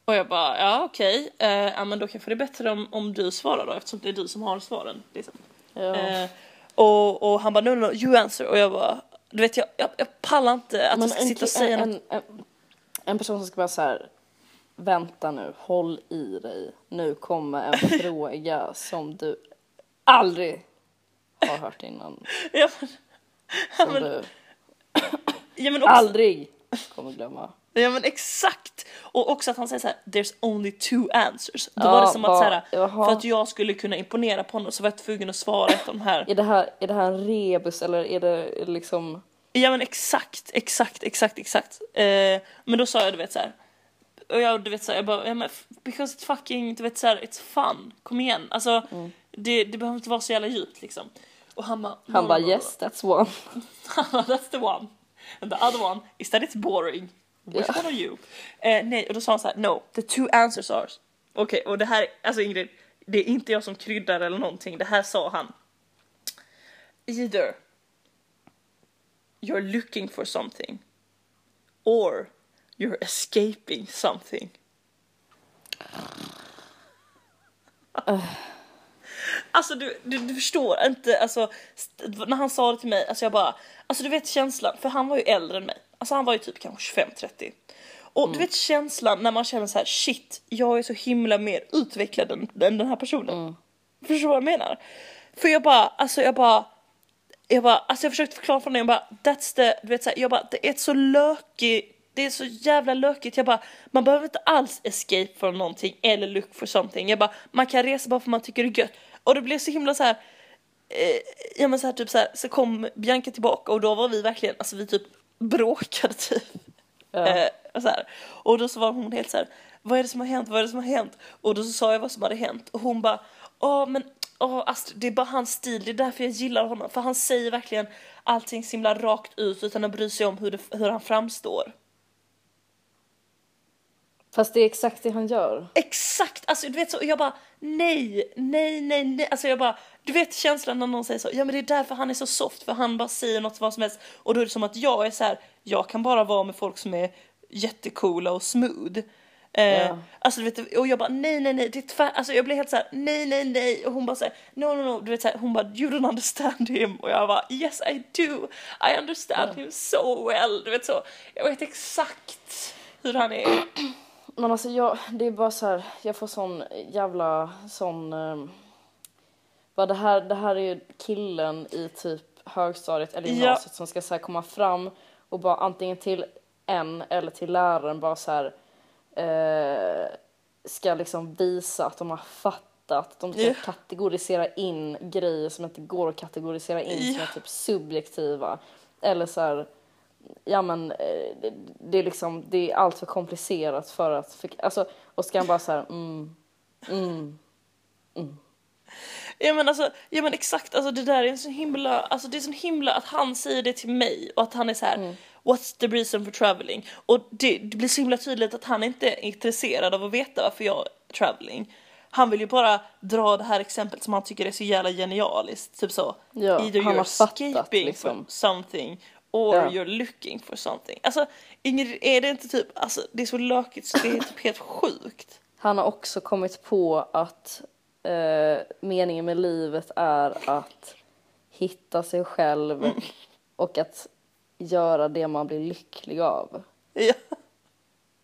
Och 0.04 0.14
jag 0.14 0.28
bara, 0.28 0.58
ja 0.58 0.84
okej, 0.84 1.30
eh, 1.38 1.48
ja 1.50 1.84
men 1.84 1.98
då 1.98 2.06
kanske 2.08 2.30
det 2.30 2.34
är 2.34 2.46
bättre 2.46 2.70
om, 2.70 2.88
om 2.90 3.12
du 3.12 3.30
svarar 3.30 3.66
då 3.66 3.72
eftersom 3.72 3.98
det 4.02 4.08
är 4.08 4.12
du 4.12 4.28
som 4.28 4.42
har 4.42 4.60
svaren. 4.60 5.02
Liksom. 5.12 5.34
Ja. 5.74 5.94
Eh, 5.94 6.30
och, 6.74 7.22
och 7.32 7.40
han 7.40 7.52
bara, 7.52 7.60
no, 7.64 7.70
no, 7.70 7.86
no, 7.86 7.92
you 7.92 8.16
answer. 8.16 8.46
Och 8.46 8.58
jag 8.58 8.72
bara, 8.72 9.00
du 9.30 9.42
vet 9.42 9.56
jag, 9.56 9.66
jag, 9.76 9.90
jag 9.96 10.20
pallar 10.20 10.52
inte 10.54 10.90
att 10.90 10.98
Men 10.98 11.08
ska 11.08 11.20
en, 11.20 11.28
sitta 11.28 11.44
och 11.44 11.48
säga 11.48 11.78
en, 11.78 11.90
något. 11.90 12.02
en, 12.08 12.16
en, 12.28 12.44
en 13.04 13.18
person 13.18 13.38
som 13.38 13.46
ska 13.46 13.56
bara 13.56 13.68
så 13.68 13.82
här. 13.82 14.08
Vänta 14.76 15.30
nu, 15.30 15.52
håll 15.58 16.00
i 16.08 16.38
dig. 16.38 16.70
Nu 16.88 17.14
kommer 17.14 17.62
en 17.72 17.78
fråga 18.00 18.74
som 18.74 19.16
du 19.16 19.36
aldrig 20.04 20.66
har 21.46 21.56
hört 21.58 21.82
innan. 21.82 22.24
Ja, 22.52 22.68
men, 22.80 22.88
Som 23.76 23.92
men- 23.92 24.02
du 24.02 24.22
ja, 25.54 25.70
men 25.70 25.82
också, 25.82 25.94
aldrig 25.94 26.50
kommer 26.94 27.12
glömma. 27.12 27.50
Ja 27.72 27.90
men 27.90 28.04
exakt! 28.04 28.86
Och 29.00 29.30
också 29.30 29.50
att 29.50 29.56
han 29.56 29.68
säger 29.68 29.80
så 29.80 29.86
här: 29.86 29.96
there's 30.04 30.34
only 30.40 30.72
two 30.72 31.08
answers. 31.12 31.66
Då 31.74 31.82
Ja, 31.86 31.90
var 31.90 32.00
det 32.00 32.06
som 32.08 32.24
att 32.24 32.28
vad- 32.28 32.38
så 32.38 32.44
här, 32.44 32.88
för 33.04 33.12
att 33.12 33.24
jag 33.24 33.48
skulle 33.48 33.74
kunna 33.74 33.96
imponera 33.96 34.44
på 34.44 34.52
honom 34.52 34.72
så 34.72 34.82
var 34.82 34.90
jag 34.90 34.98
tvungen 34.98 35.30
att 35.30 35.36
svara 35.36 35.72
ett 35.72 35.88
av 35.88 35.94
de 35.94 36.00
här. 36.00 36.24
Är 36.28 36.34
det 36.34 36.42
här, 36.42 36.70
är 36.80 36.86
det 36.86 36.94
här 36.94 37.12
en 37.12 37.26
rebus 37.26 37.82
eller 37.82 38.04
är 38.04 38.20
det 38.20 38.64
liksom... 38.66 39.22
Ja 39.52 39.70
men 39.70 39.80
exakt, 39.80 40.50
exakt, 40.54 41.02
exakt, 41.02 41.38
exakt. 41.38 41.80
Eh, 41.94 42.04
men 42.64 42.78
då 42.78 42.86
sa 42.86 43.00
jag 43.04 43.12
du 43.12 43.16
vet 43.16 43.32
så 43.32 43.38
här. 43.38 43.52
Och 44.28 44.40
jag 44.40 44.62
du 44.64 44.70
vet 44.70 44.82
så 44.84 44.92
här, 44.92 44.98
jag 44.98 45.06
bara, 45.06 45.26
ja, 45.28 45.34
men 45.34 45.48
because 45.84 46.16
it's 46.16 46.24
fucking, 46.26 46.74
du 46.74 46.82
vet 46.82 46.98
så 46.98 47.06
här, 47.06 47.16
it's 47.16 47.40
fun. 47.40 47.92
Kom 48.02 48.20
igen. 48.20 48.46
Alltså 48.50 48.82
det, 49.30 49.64
det 49.64 49.78
behöver 49.78 49.96
inte 49.96 50.10
vara 50.10 50.20
så 50.20 50.32
jävla 50.32 50.48
djupt 50.48 50.82
liksom. 50.82 51.10
Och 51.54 51.64
han 51.64 51.82
bara, 51.82 51.98
Han 52.08 52.28
bara 52.28 52.40
yes, 52.40 52.78
that's 52.80 53.04
one. 53.04 53.30
no. 54.12 54.18
That's 54.18 54.50
the 54.50 54.58
one. 54.58 54.86
And 55.40 55.50
the 55.50 55.56
other 55.66 55.82
one 55.82 56.00
is 56.18 56.30
that 56.30 56.42
it's 56.42 56.56
boring. 56.58 57.08
Which 57.58 57.68
one 57.68 57.88
are 57.88 57.92
you? 57.92 58.16
Eh, 58.58 58.84
nej, 58.84 59.06
och 59.08 59.14
då 59.14 59.20
sa 59.20 59.32
han 59.32 59.38
så 59.38 59.48
här, 59.48 59.56
no, 59.56 59.82
the 59.92 60.02
two 60.02 60.28
answers 60.32 60.70
are 60.70 60.86
Okej, 61.32 61.62
och 61.66 61.78
det 61.78 61.84
här, 61.84 62.06
alltså 62.22 62.42
Ingrid, 62.42 62.68
det 63.06 63.18
är 63.18 63.24
inte 63.24 63.52
jag 63.52 63.64
som 63.64 63.74
kryddar 63.74 64.20
eller 64.20 64.38
någonting. 64.38 64.78
Det 64.78 64.84
här 64.84 65.02
sa 65.02 65.30
han. 65.30 65.52
Either 67.06 67.54
you're 69.40 69.72
looking 69.72 70.08
for 70.08 70.24
something 70.24 70.78
or 71.84 72.30
you're 72.76 72.98
escaping 73.00 73.86
something. 73.86 74.50
Alltså 79.52 79.74
du, 79.74 80.00
du, 80.04 80.18
du 80.18 80.34
förstår 80.34 80.76
inte, 80.86 81.18
alltså 81.18 81.50
när 82.26 82.36
han 82.36 82.50
sa 82.50 82.72
det 82.72 82.78
till 82.78 82.88
mig, 82.88 83.06
alltså 83.06 83.24
jag 83.24 83.32
bara, 83.32 83.54
alltså 83.86 84.04
du 84.04 84.10
vet 84.10 84.26
känslan, 84.26 84.76
för 84.80 84.88
han 84.88 85.08
var 85.08 85.16
ju 85.16 85.22
äldre 85.22 85.56
än 85.56 85.64
mig, 85.64 85.78
alltså 86.00 86.14
han 86.14 86.24
var 86.24 86.32
ju 86.32 86.38
typ 86.38 86.58
kanske 86.58 87.02
25-30. 87.02 87.52
Och 88.12 88.32
du 88.32 88.38
vet 88.38 88.54
känslan 88.54 89.22
när 89.22 89.30
man 89.30 89.44
känner 89.44 89.66
så 89.66 89.78
här: 89.78 89.84
shit, 89.84 90.42
jag 90.48 90.78
är 90.78 90.82
så 90.82 90.92
himla 90.92 91.38
mer 91.38 91.64
utvecklad 91.72 92.32
än, 92.32 92.48
än 92.60 92.78
den 92.78 92.86
här 92.86 92.96
personen. 92.96 93.56
Förstår 94.00 94.14
du 94.14 94.26
vad 94.26 94.36
jag 94.36 94.44
menar? 94.44 94.78
För 95.36 95.48
jag 95.48 95.62
bara, 95.62 95.86
alltså 95.86 96.22
jag 96.22 96.34
bara, 96.34 96.64
jag 97.48 97.62
bara, 97.62 97.78
alltså 97.78 98.06
jag 98.06 98.12
försökte 98.12 98.36
förklara 98.36 98.60
för 98.60 98.64
honom, 98.64 98.78
jag 98.78 98.86
bara, 98.86 99.08
that's 99.24 99.56
the, 99.56 99.74
du 99.82 99.88
vet 99.88 100.02
så 100.02 100.10
här, 100.10 100.18
jag 100.18 100.30
bara, 100.30 100.48
det 100.50 100.68
är 100.68 100.72
så 100.72 100.92
lökigt, 100.92 101.96
det 102.14 102.22
är 102.26 102.30
så 102.30 102.44
jävla 102.44 102.94
lökigt, 102.94 103.36
jag 103.36 103.46
bara, 103.46 103.60
man 103.90 104.04
behöver 104.04 104.24
inte 104.24 104.38
alls 104.38 104.80
escape 104.82 105.30
från 105.38 105.58
någonting 105.58 105.96
eller 106.02 106.26
look 106.26 106.54
for 106.54 106.66
something, 106.66 107.08
jag 107.08 107.18
bara, 107.18 107.30
man 107.50 107.66
kan 107.66 107.82
resa 107.82 108.08
bara 108.08 108.20
för 108.20 108.30
man 108.30 108.40
tycker 108.40 108.64
det 108.64 108.68
är 108.68 108.78
gött. 108.78 108.92
Och 109.24 109.34
det 109.34 109.42
blev 109.42 109.58
så 109.58 109.70
himla 109.70 109.94
så 109.94 110.02
här. 110.02 110.16
Eh, 110.88 111.16
ja 111.56 111.68
men 111.68 111.78
så 111.78 111.86
här 111.86 111.94
typ 111.94 112.10
så 112.10 112.18
här, 112.18 112.28
så 112.34 112.48
kom 112.48 112.88
Bianca 112.94 113.30
tillbaka 113.30 113.72
och 113.72 113.80
då 113.80 113.94
var 113.94 114.08
vi 114.08 114.22
verkligen, 114.22 114.54
alltså 114.58 114.76
vi 114.76 114.86
typ 114.86 115.02
bråkade 115.40 116.14
typ. 116.14 116.42
Ja. 117.10 117.26
Eh, 117.26 117.48
och, 117.74 117.82
så 117.82 117.88
här. 117.88 118.08
och 118.22 118.58
då 118.58 118.68
så 118.68 118.80
var 118.80 118.92
hon 118.92 119.12
helt 119.12 119.30
så 119.30 119.36
här, 119.36 119.48
vad 119.82 119.98
är 119.98 120.02
det 120.02 120.08
som 120.08 120.20
har 120.20 120.26
hänt, 120.26 120.48
vad 120.48 120.58
är 120.58 120.62
det 120.62 120.68
som 120.68 120.78
har 120.78 120.86
hänt? 120.86 121.18
Och 121.40 121.54
då 121.54 121.64
så 121.64 121.72
sa 121.72 121.92
jag 121.92 122.00
vad 122.00 122.12
som 122.12 122.22
hade 122.22 122.34
hänt 122.34 122.68
och 122.68 122.80
hon 122.80 123.00
bara, 123.00 123.20
åh 123.58 123.86
men 123.86 124.02
åh 124.38 124.62
Astrid, 124.66 124.98
det 125.00 125.06
är 125.06 125.10
bara 125.10 125.26
hans 125.26 125.52
stil, 125.52 125.82
det 125.84 125.90
är 125.90 125.94
därför 125.94 126.24
jag 126.24 126.32
gillar 126.32 126.66
honom. 126.66 126.90
För 126.90 127.00
han 127.00 127.14
säger 127.14 127.50
verkligen 127.50 127.86
allting 128.24 128.64
så 128.64 128.70
himla 128.70 128.94
rakt 128.94 129.38
ut 129.38 129.64
utan 129.64 129.84
att 129.84 129.92
bry 129.92 130.10
sig 130.10 130.26
om 130.26 130.38
hur, 130.38 130.50
det, 130.50 130.58
hur 130.70 130.90
han 130.90 131.00
framstår. 131.00 131.72
Fast 134.34 134.54
det 134.54 134.60
är 134.60 134.66
exakt 134.66 135.02
det 135.02 135.10
han 135.10 135.26
gör. 135.26 135.68
Exakt, 135.74 136.44
alltså 136.46 136.66
du 136.66 136.72
vet 136.72 136.90
så, 136.90 136.98
jag 137.02 137.18
bara 137.18 137.32
nej, 137.58 138.32
nej, 138.36 138.80
nej, 138.80 139.04
nej, 139.04 139.28
alltså 139.30 139.48
jag 139.48 139.58
bara, 139.58 139.78
du 140.04 140.12
vet 140.12 140.34
känslan 140.34 140.78
när 140.78 140.86
någon 140.86 141.04
säger 141.04 141.20
så, 141.20 141.28
ja 141.32 141.44
men 141.44 141.52
det 141.52 141.58
är 141.58 141.62
därför 141.62 141.94
han 141.94 142.10
är 142.10 142.14
så 142.14 142.26
soft, 142.26 142.62
för 142.62 142.72
han 142.72 142.96
bara 142.96 143.08
säger 143.08 143.40
något 143.40 143.60
vad 143.60 143.74
som 143.74 143.82
helst. 143.82 144.00
Och 144.16 144.34
då 144.34 144.40
är 144.40 144.44
det 144.44 144.50
som 144.50 144.62
att 144.62 144.76
jag 144.76 145.06
är 145.06 145.10
så 145.10 145.24
här, 145.24 145.40
jag 145.62 145.88
kan 145.88 146.02
bara 146.02 146.24
vara 146.24 146.44
med 146.44 146.56
folk 146.56 146.78
som 146.78 146.94
är 146.94 147.10
jättecoola 147.50 148.32
och 148.32 148.42
smooth. 148.42 148.98
Eh. 149.52 149.96
Alltså 150.18 150.40
du 150.40 150.50
vet, 150.50 150.76
och 150.76 150.86
jag 150.86 150.98
bara 150.98 151.08
nej, 151.08 151.40
nej, 151.40 151.52
nej, 151.52 151.68
det 151.68 151.78
är 151.78 151.82
tvär, 151.82 152.10
alltså 152.14 152.32
jag 152.32 152.44
blev 152.44 152.56
helt 152.56 152.70
så 152.70 152.76
här, 152.76 152.88
nej, 152.92 153.26
nej, 153.26 153.44
nej, 153.44 153.86
och 153.86 153.92
hon 153.92 154.06
bara 154.06 154.16
säger 154.16 154.34
no, 154.54 154.64
no, 154.64 154.82
no, 154.82 155.00
du 155.00 155.10
vet 155.10 155.22
så 155.22 155.28
här, 155.28 155.38
hon 155.38 155.52
bara 155.52 155.66
you 155.74 155.90
don't 155.90 156.08
understand 156.08 156.70
him. 156.70 156.96
Och 156.96 157.10
jag 157.10 157.28
bara 157.28 157.44
yes 157.50 157.80
I 157.80 158.02
do, 158.16 158.48
I 158.80 158.98
understand 159.00 159.58
him 159.58 159.70
so 159.70 160.28
well, 160.28 160.64
du 160.64 160.70
vet 160.70 160.84
så, 160.84 161.02
jag 161.34 161.44
vet 161.44 161.62
exakt 161.62 162.74
hur 163.02 163.14
han 163.14 163.32
är. 163.32 163.46
Men 164.36 164.52
alltså 164.52 164.68
jag, 164.68 164.98
det 165.10 165.26
är 165.26 165.30
bara 165.30 165.50
så 165.50 165.66
här, 165.66 165.84
jag 166.02 166.16
får 166.16 166.26
sån 166.26 166.62
jävla 166.88 167.50
sån... 167.68 168.12
Um, 168.12 168.50
vad 169.74 169.88
det 169.88 169.94
här, 169.94 170.20
det 170.20 170.34
här 170.34 170.56
är 170.56 170.60
ju 170.74 170.80
killen 170.98 171.66
i 171.70 171.88
typ 171.88 172.22
högstadiet 172.44 173.14
eller 173.14 173.28
Ja. 173.28 173.34
gymnasiet 173.34 173.74
som 173.74 173.86
ska 173.86 174.02
så 174.02 174.18
komma 174.18 174.42
fram 174.42 174.90
och 175.28 175.40
bara 175.40 175.56
antingen 175.56 175.96
till 175.96 176.24
en 176.66 177.04
eller 177.08 177.30
till 177.30 177.52
läraren 177.52 178.00
bara 178.00 178.16
så 178.16 178.30
här 178.32 178.54
eh, 179.16 180.06
ska 180.64 180.94
liksom 180.94 181.34
visa 181.34 181.86
att 181.86 181.98
de 181.98 182.10
har 182.10 182.16
fattat. 182.16 183.20
De 183.20 183.32
ska 183.32 183.42
Ja. 183.42 183.54
kategorisera 183.64 184.46
in 184.48 184.96
grejer 185.00 185.48
som 185.48 185.64
inte 185.64 185.80
går 185.80 186.08
att 186.08 186.16
kategorisera 186.16 186.82
in 186.82 187.02
som 187.02 187.14
Ja. 187.14 187.22
är 187.22 187.34
typ 187.34 187.48
subjektiva. 187.48 188.58
Eller 189.00 189.26
så 189.26 189.40
här, 189.40 189.66
ja 190.44 190.62
men 190.62 190.92
eh, 190.92 191.36
det, 191.42 191.52
det 191.90 191.98
är 191.98 192.02
liksom, 192.02 192.44
det 192.50 192.70
är 192.70 192.76
allt 192.76 192.98
för 192.98 193.06
komplicerat 193.06 193.90
för 193.90 194.10
att, 194.10 194.34
för, 194.34 194.50
alltså, 194.58 194.88
och 195.14 195.24
ska 195.24 195.38
han 195.38 195.46
bara 195.46 195.58
så 195.58 195.72
här, 195.72 195.86
mm, 195.88 196.36
mm, 196.88 197.38
Ja 199.38 199.54
men 199.54 199.68
alltså, 199.68 199.90
ja 200.10 200.22
men 200.22 200.32
exakt, 200.32 200.74
alltså 200.74 200.90
det 200.90 201.02
där 201.02 201.24
är 201.24 201.28
en 201.28 201.38
så 201.38 201.48
himla, 201.48 202.00
alltså 202.00 202.28
det 202.28 202.36
är 202.36 202.40
så 202.40 202.50
himla 202.50 202.92
att 202.92 203.04
han 203.04 203.34
säger 203.36 203.62
det 203.62 203.72
till 203.72 203.90
mig 203.90 204.30
och 204.36 204.42
att 204.42 204.54
han 204.54 204.70
är 204.70 204.74
så 204.74 204.86
här. 204.86 205.16
What's 205.42 205.76
the 205.78 205.86
reason 205.86 206.24
for 206.24 206.32
traveling? 206.32 206.86
Och 207.06 207.28
det, 207.30 207.58
det 207.58 207.76
blir 207.76 207.88
så 207.88 208.00
himla 208.00 208.16
tydligt 208.16 208.54
att 208.54 208.64
han 208.64 208.82
inte 208.82 209.10
är 209.10 209.24
intresserad 209.24 209.94
av 209.94 210.04
att 210.04 210.12
veta 210.12 210.42
varför 210.42 210.64
jag 210.64 210.78
är 210.78 211.12
traveling. 211.14 211.74
Han 212.10 212.30
vill 212.30 212.40
ju 212.40 212.46
bara 212.46 212.80
dra 213.00 213.36
det 213.36 213.44
här 213.44 213.60
exemplet 213.60 214.02
som 214.02 214.12
han 214.12 214.24
tycker 214.24 214.46
är 214.46 214.50
så 214.50 214.64
jävla 214.64 214.90
genialiskt, 214.90 215.80
typ 215.80 215.92
så. 215.92 216.16
Ja, 216.32 216.64
Either 216.64 216.82
han 216.82 216.94
you're 216.94 216.96
har 216.96 217.04
fattat, 217.04 217.40
escaping 217.40 217.86
liksom. 217.86 218.10
from 218.10 218.24
something 218.28 219.00
or 219.30 219.54
Ja. 219.56 219.68
you're 219.70 219.98
looking 219.98 220.38
for 220.40 220.56
something. 220.56 220.98
Alltså 221.02 221.26
Ingrid, 221.62 221.98
är 222.00 222.20
det 222.20 222.28
inte 222.28 222.48
typ, 222.48 222.66
alltså 222.74 223.00
det 223.12 223.22
är 223.22 223.26
så 223.26 223.38
lökigt 223.38 223.86
så 223.86 223.98
det 223.98 224.08
är 224.08 224.20
typ 224.20 224.38
helt 224.40 224.58
sjukt. 224.58 225.40
Han 225.56 225.78
har 225.78 225.84
också 225.84 226.20
kommit 226.20 226.62
på 226.62 227.06
att 227.12 227.62
eh, 228.02 228.58
meningen 228.80 229.24
med 229.24 229.36
livet 229.36 229.90
är 229.96 230.50
att 230.50 230.94
hitta 231.50 232.02
sig 232.02 232.24
själv 232.24 232.90
och 233.56 233.78
att 233.78 234.06
göra 234.58 235.08
det 235.08 235.28
man 235.28 235.46
blir 235.46 235.60
lycklig 235.60 236.20
av. 236.20 236.62
Ja. 236.92 237.14